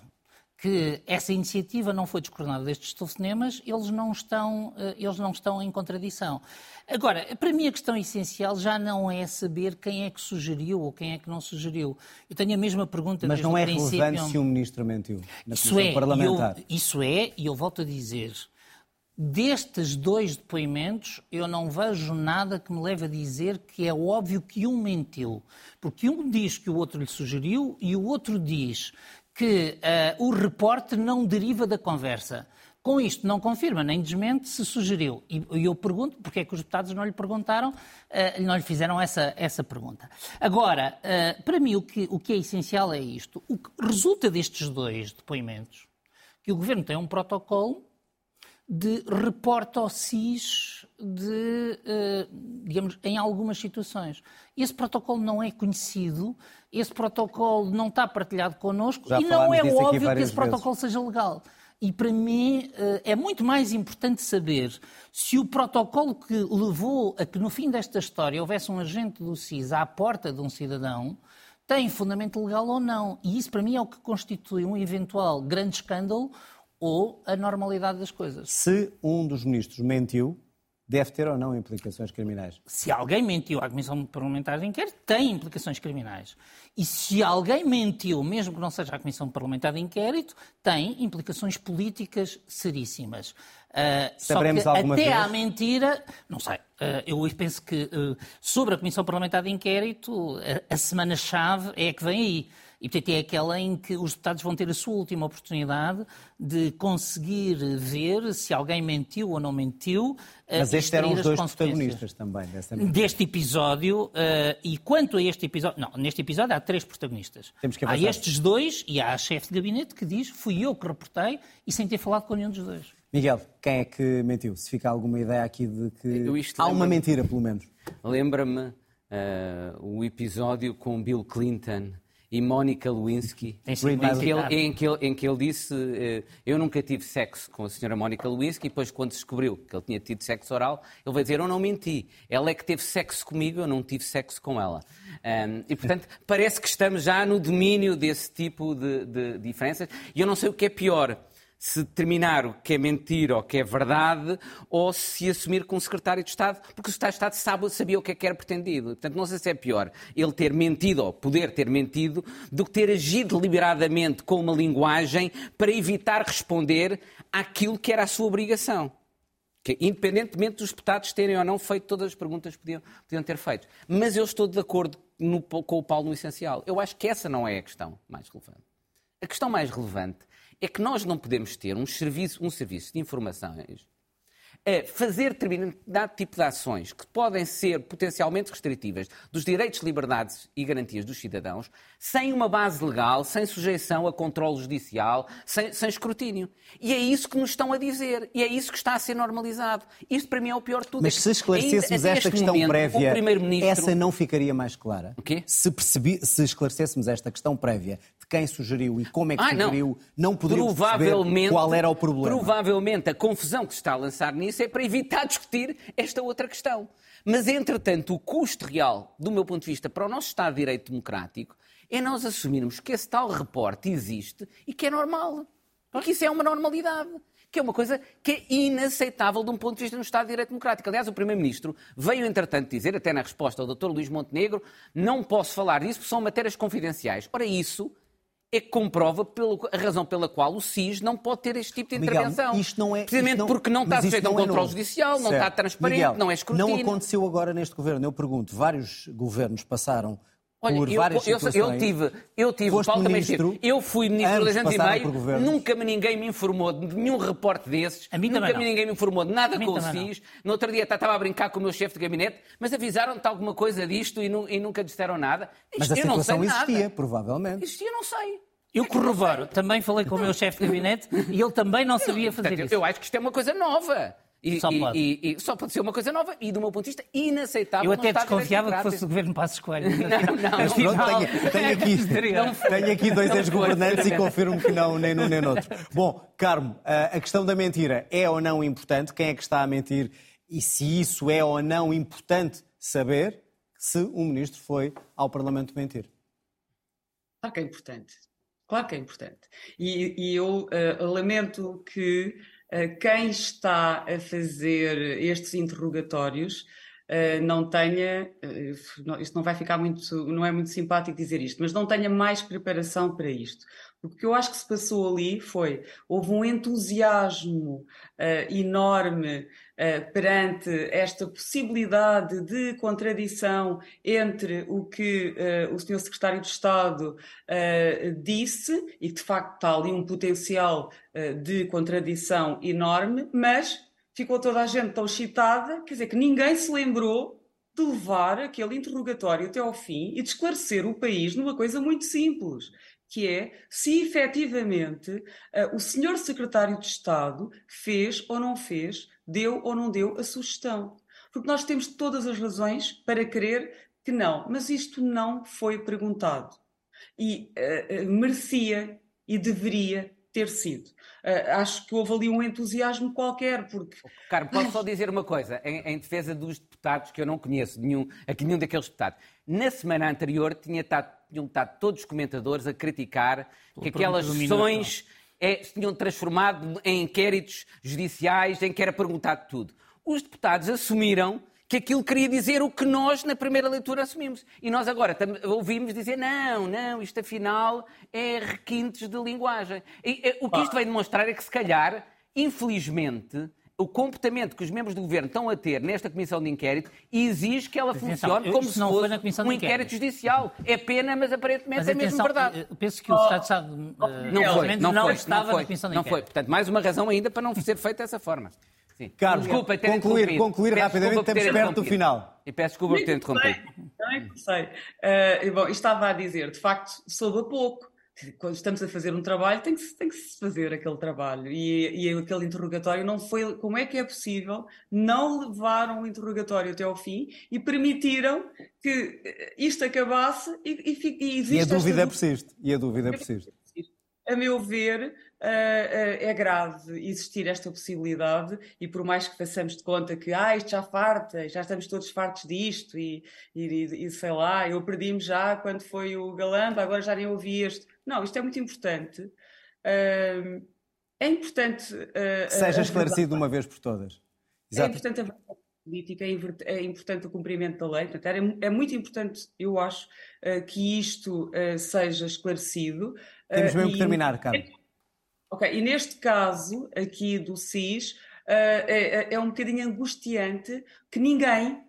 [0.59, 5.63] que essa iniciativa não foi descoordenada destes telefonemas, eles não estão, eh, eles não estão
[5.63, 6.41] em contradição.
[6.89, 10.93] Agora, para mim a questão essencial já não é saber quem é que sugeriu ou
[10.93, 11.97] quem é que não sugeriu.
[12.31, 13.99] Eu tenho a mesma pergunta Mas não é princípio.
[13.99, 16.57] relevante se um ministro mentiu na Isso é, Parlamentar.
[16.59, 18.33] eu, isso é, e eu volto a dizer,
[19.17, 24.43] destes dois depoimentos, eu não vejo nada que me leve a dizer que é óbvio
[24.43, 25.43] que um mentiu.
[25.81, 28.93] Porque um diz que o outro lhe sugeriu e o outro diz
[29.35, 32.47] que ah, o reporte não deriva da conversa.
[32.83, 35.25] Com isto, não confirma nem desmente se sugeriu.
[35.29, 37.73] E eu pergunto porque é que os deputados não lhe perguntaram,
[38.11, 40.11] ah, não lhe fizeram essa, essa pergunta.
[40.39, 43.43] Agora, ah, para mim, o que, o que é essencial é isto.
[43.49, 45.89] O que resulta destes dois depoimentos,
[46.43, 47.87] que o Governo tem um protocolo
[48.69, 52.27] de reporte ao SIS de, eh,
[52.65, 54.23] digamos, em algumas situações.
[54.57, 56.37] Esse protocolo não é conhecido,
[56.73, 61.01] esse protocolo não está partilhado connosco Já e não é óbvio que esse protocolo seja
[61.01, 61.43] legal.
[61.81, 64.73] E para mim eh, é muito mais importante saber
[65.13, 69.37] se o protocolo que levou a que no fim desta história houvesse um agente do
[69.37, 71.17] SIS à porta de um cidadão
[71.67, 73.19] tem fundamento legal ou não.
[73.23, 76.31] E isso para mim é o que constitui um eventual grande escândalo
[76.79, 78.51] ou a normalidade das coisas.
[78.51, 80.41] Se um dos ministros mentiu,
[80.89, 82.61] deve ter ou não implicações criminais.
[82.65, 86.37] Se alguém mentiu à Comissão Parlamentar de Inquérito, tem implicações criminais.
[86.77, 91.57] E se alguém mentiu, mesmo que não seja a Comissão Parlamentar de Inquérito, tem implicações
[91.57, 93.35] políticas seríssimas.
[94.17, 95.17] Só Saberemos que alguma até vez?
[95.17, 100.39] à mentira, não sei, ah, eu penso que ah, sobre a Comissão Parlamentar de Inquérito,
[100.71, 102.51] a, a semana-chave é a que vem aí.
[102.81, 106.07] E, portanto, é aquela em que os deputados vão ter a sua última oportunidade
[106.39, 110.15] de conseguir ver se alguém mentiu ou não mentiu.
[110.47, 115.23] ah, Mas estes eram os dois protagonistas também dessa deste episódio eh, e quanto a
[115.23, 117.53] este episódio, não, neste episódio há três protagonistas.
[117.61, 120.75] Temos que há estes dois e há a chefe de gabinete que diz fui eu
[120.75, 122.87] que reportei e sem ter falado com nenhum dos dois.
[123.13, 124.55] Miguel, quem é que mentiu?
[124.55, 127.65] Se fica alguma ideia aqui de que Eu isto há uma mentira, pelo menos.
[128.05, 128.75] Lembra-me
[129.11, 131.93] eh, o episódio com Bill Clinton
[132.31, 135.75] e Mónica Lewinsky, Tem sido em que, ele, em, que ele, em que ele disse
[135.75, 139.77] eh, eu nunca tive sexo com a senhora Mónica Lewinsky e depois quando descobriu que
[139.77, 142.83] ele tinha tido sexo oral, ele vai dizer eu não menti, ela é que teve
[142.83, 144.81] sexo comigo, eu não tive sexo com ela.
[145.25, 149.89] Ahm, e portanto parece que estamos já no domínio desse tipo de, de diferenças.
[150.15, 151.17] E eu não sei o que é pior
[151.59, 154.39] se determinar o que é mentira ou o que é verdade,
[154.69, 157.99] ou se assumir com o secretário de Estado, porque o secretário de Estado sabe, sabia
[157.99, 158.89] o que é que era pretendido.
[158.89, 162.71] Portanto, não sei se é pior ele ter mentido, ou poder ter mentido, do que
[162.71, 167.01] ter agido deliberadamente com uma linguagem para evitar responder
[167.33, 168.93] àquilo que era a sua obrigação.
[169.65, 173.37] Que, independentemente dos deputados terem ou não feito todas as perguntas que podiam, podiam ter
[173.37, 173.67] feito.
[173.89, 176.63] Mas eu estou de acordo no- com o Paulo no essencial.
[176.67, 178.63] Eu acho que essa não é a questão mais relevante.
[179.21, 180.19] A questão mais relevante
[180.61, 183.87] é que nós não podemos ter um serviço, um serviço de informações
[184.67, 190.65] a fazer determinado tipo de ações que podem ser potencialmente restritivas dos direitos, liberdades e
[190.65, 196.49] garantias dos cidadãos, sem uma base legal, sem sujeição a controle judicial, sem, sem escrutínio.
[196.81, 198.29] E é isso que nos estão a dizer.
[198.35, 199.85] E é isso que está a ser normalizado.
[200.11, 201.03] Isto para mim é o pior de tudo.
[201.03, 203.69] Mas se esclarecêssemos ainda- esta questão momento, prévia, Primeiro-Ministro...
[203.71, 205.15] essa não ficaria mais clara?
[205.17, 205.45] O quê?
[205.47, 209.53] Se, percebi, se esclarecêssemos esta questão prévia de quem sugeriu e como é que Ah,
[209.55, 209.67] não.
[209.67, 212.27] sugeriu, não, poderíamos provavelmente, perceber qual era o problema.
[212.37, 216.49] Provavelmente a confusão que se está a lançar nisso é para evitar discutir esta outra
[216.49, 216.89] questão.
[217.25, 220.61] Mas, entretanto, o custo real, do meu ponto de vista, para o nosso Estado de
[220.61, 221.57] Direito Democrático
[221.91, 225.47] é nós assumirmos que esse tal reporte existe e que é normal.
[225.91, 227.11] Porque isso é uma normalidade.
[227.51, 230.33] Que é uma coisa que é inaceitável de um ponto de vista no Estado de
[230.33, 230.89] Direito Democrático.
[230.89, 233.87] Aliás, o Primeiro-Ministro veio, entretanto, dizer, até na resposta ao Dr.
[233.87, 234.63] Luís Montenegro,
[234.95, 237.29] não posso falar disso porque são matérias confidenciais.
[237.33, 237.91] Ora, isso
[238.57, 241.91] é que comprova pelo- a razão pela qual o SIS não pode ter este tipo
[241.91, 242.59] de Miguel, intervenção.
[242.59, 244.69] isto não é, Precisamente isto não- porque não está mas sujeito a um é controle
[244.69, 245.35] judicial, não Certo.
[245.45, 246.75] está transparente, Miguel, não é escrutínio.
[246.77, 248.05] Não aconteceu agora neste governo.
[248.07, 250.19] Eu pergunto, vários governos passaram
[250.63, 251.79] Olha, por eu, várias eu, eu situações.
[251.83, 253.69] tive, eu tive, Foste Paulo também ministro, esteve.
[253.69, 257.69] Eu fui ministro dois anos e meio, nunca me ninguém me informou de nenhum reporte
[257.69, 258.71] desses, A mim nunca também me não.
[258.71, 260.23] ninguém me informou de nada com o também SIS.
[260.43, 263.55] No outro dia estava a brincar com o meu chefe de gabinete, mas avisaram-te alguma
[263.55, 265.51] coisa disto e, nu- e nunca disseram nada.
[265.79, 266.91] Mas Isto a eu não sei situação existia, nada.
[266.91, 267.63] provavelmente.
[267.63, 268.41] Existia, não sei.
[268.77, 269.47] Eu corroboro.
[269.47, 272.67] Também falei com o meu chefe de gabinete e ele também não sabia fazer Portanto,
[272.67, 272.75] isso.
[272.75, 274.15] eu acho que isto é uma coisa nova.
[274.43, 274.97] E, Só pode.
[274.99, 277.91] e- e só pode ser uma coisa nova e, do meu ponto de vista, inaceitável.
[277.91, 279.89] Eu não até desconfiava que fosse o governo Passos Coelho.
[280.07, 280.59] Não, não.
[280.59, 282.71] Mas pronto, Afinal, tenho, tenho aqui, Não foi.
[282.71, 285.69] tenho aqui dois Não ex-governantes e confirmo que não, nem num nem noutro.
[285.93, 289.13] Bom, Carmo, a a questão da mentira é ou não importante?
[289.15, 290.13] Quem é que está a mentir?
[290.49, 293.43] E se isso é ou não importante saber
[293.77, 296.09] se um ministro foi ao Parlamento mentir?
[297.41, 298.15] Claro que é importante.
[298.67, 299.49] Claro que é importante.
[299.79, 302.35] E, e eu eh, lamento que
[302.71, 306.67] eh, quem está a fazer estes interrogatórios
[307.09, 308.29] eh, não tenha,
[309.05, 312.11] não- isto não vai ficar muito, não é muito simpático dizer isto, mas não tenha
[312.11, 313.65] mais preparação para isto.
[314.01, 317.87] Porque o que eu acho que se passou ali foi, houve um entusiasmo
[318.19, 319.47] eh, enorme
[320.13, 326.01] perante esta possibilidade de contradição entre o que eh, o Sr.
[326.01, 327.17] Secretário de Estado
[327.47, 333.79] eh, disse, e de facto está ali um potencial eh, de contradição enorme, mas
[334.15, 337.43] ficou toda a gente tão excitada, quer dizer, que ninguém se lembrou
[337.75, 342.05] de levar aquele interrogatório até ao fim e de esclarecer o país numa coisa muito
[342.05, 342.71] simples,
[343.09, 345.23] que é se efetivamente
[345.53, 350.23] eh, o senhor secretário de Estado fez ou não fez, deu ou não deu a
[350.25, 350.97] sugestão.
[351.33, 353.73] Porque nós temos todas as razões para crer
[354.05, 356.57] que não, mas isto não foi perguntado.
[357.19, 360.91] E eh, eh, merecia e deveria ter sido.
[361.25, 363.97] Eh, acho que houve ali um entusiasmo qualquer, porque
[364.31, 367.81] Carlos, posso só dizer uma coisa, em, em defesa dos deputados que eu não conheço,
[367.81, 369.19] nenhum, aqui nenhum daqueles deputados.
[369.47, 373.51] Na semana anterior tinha estado- tinham estado todos os comentadores a criticar
[373.83, 375.07] que aquelas sessões
[375.41, 379.75] eh, se tinham transformado em inquéritos judiciais em que era perguntado tudo.
[380.05, 384.47] Os deputados assumiram que aquilo queria dizer o que nós, na primeira leitura, assumimos.
[384.63, 389.83] E nós agora ouvimos dizer, não, não, isto afinal é requintes de linguagem.
[390.05, 394.65] E, eh, o que isto vem demonstrar é que, se calhar, infelizmente, o comportamento que
[394.65, 398.11] os membros do governo estão a ter nesta comissão de inquérito exige que ela Atenção,
[398.11, 399.91] funcione como se fosse na comissão um inquérito inquérito.
[399.93, 400.55] judicial.
[400.65, 402.67] É pena, mas aparentemente Mas é mesmo atenção, verdade.
[402.71, 405.51] eu penso que o Estado de Estado eh, Não foi, realmente não, foi, estava não
[405.51, 406.09] foi, na comissão de não foi.
[406.11, 406.25] inquérito.
[406.27, 408.51] Portanto, mais uma razão ainda para não ser feito dessa forma.
[408.97, 409.11] Sim.
[409.11, 412.41] Carlos, concluir, concluir Peço rapidamente, estamos perto do final.
[412.47, 413.59] E peço desculpa por ter interrompido.
[414.01, 414.69] Não é que sei.
[415.03, 417.91] Eh, bom, estava a dizer, de facto, soube a pouco.
[418.39, 421.49] Quando estamos a fazer um trabalho, tem que se, tem que se fazer aquele trabalho.
[421.53, 423.57] E, e aquele interrogatório não foi.
[423.59, 428.49] Como é que é possível não levaram o interrogatório até ao fim e permitiram
[428.81, 432.07] que eh, isto acabasse e, e, e existe E a esta dúvida dúvida?
[432.07, 432.55] persiste.
[432.63, 433.53] E a dúvida persiste.
[434.29, 439.77] a meu ver, eh, eh, é grave existir esta possibilidade e por mais que façamos
[439.77, 443.23] de conta que ah, isto já farta, já estamos todos fartos disto e,
[443.55, 447.63] e- e sei lá, eu perdi-me já quando foi o Galamba, agora já nem ouvi
[447.63, 447.87] este.
[448.07, 449.23] Não, isto é muito importante.
[449.85, 450.63] Ahm,
[451.19, 451.95] é importante...
[451.95, 454.15] Que seja esclarecido de uma vez por todas.
[454.15, 454.91] é Exato.
[454.91, 455.55] importante a
[455.87, 456.31] política, é
[456.65, 458.09] é importante o cumprimento da lei.
[458.09, 460.09] Portanto, é muito importante, eu acho,
[460.43, 463.15] eh, que isto eh, seja esclarecido.
[463.49, 464.69] Temos mesmo que e- terminar, Carlos.
[465.49, 471.86] Ok, e neste caso aqui do SIS, eh, é, é um bocadinho angustiante que ninguém,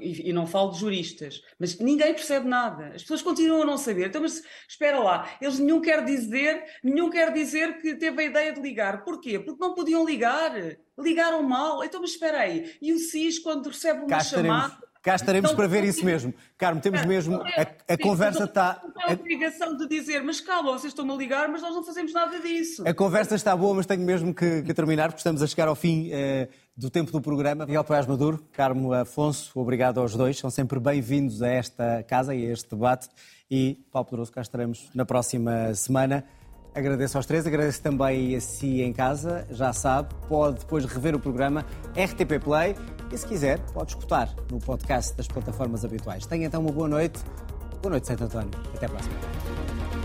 [0.00, 2.88] e, e não falo de juristas, mas ninguém percebe nada.
[2.94, 4.08] As pessoas continuam a não saber.
[4.08, 8.52] Então, mas espera lá, eles nenhum quer dizer, nenhum quer dizer que teve a ideia
[8.52, 9.04] de ligar.
[9.04, 9.38] Porquê?
[9.38, 10.52] Porque não podiam ligar.
[10.98, 11.84] Ligaram mal.
[11.84, 12.74] Então, mas espera aí.
[12.82, 14.86] E o SIS, quando recebe uma Cá estaremos, chamada.
[15.02, 16.34] cá estaremos Então, para ver isso mesmo.
[16.58, 17.36] Carmo, temos mesmo.
[17.36, 18.82] A, a conversa está.
[19.04, 22.40] A obrigação de dizer, mas calma, vocês estão-me a ligar, mas nós não fazemos nada
[22.40, 22.82] disso.
[22.88, 25.76] A conversa está boa, mas tenho mesmo que, que terminar, porque estamos a chegar ao
[25.76, 27.64] fim eh, do tempo do programa.
[27.64, 30.38] Miguel Paz Maduro, Carmo Afonso, obrigado aos dois.
[30.38, 33.08] São sempre bem-vindos a esta casa e a este debate.
[33.50, 36.24] E, Paulo Poderoso, cá estaremos na próxima semana.
[36.74, 39.46] Agradeço aos três, agradeço também a si em casa.
[39.50, 42.76] Já sabe, pode depois rever o programa RTP Play
[43.10, 46.26] e, se quiser, pode escutar no podcast das plataformas habituais.
[46.26, 47.18] Tenha então uma boa noite.
[47.80, 48.50] Boa noite, Santo António.
[48.74, 49.95] Até a próxima.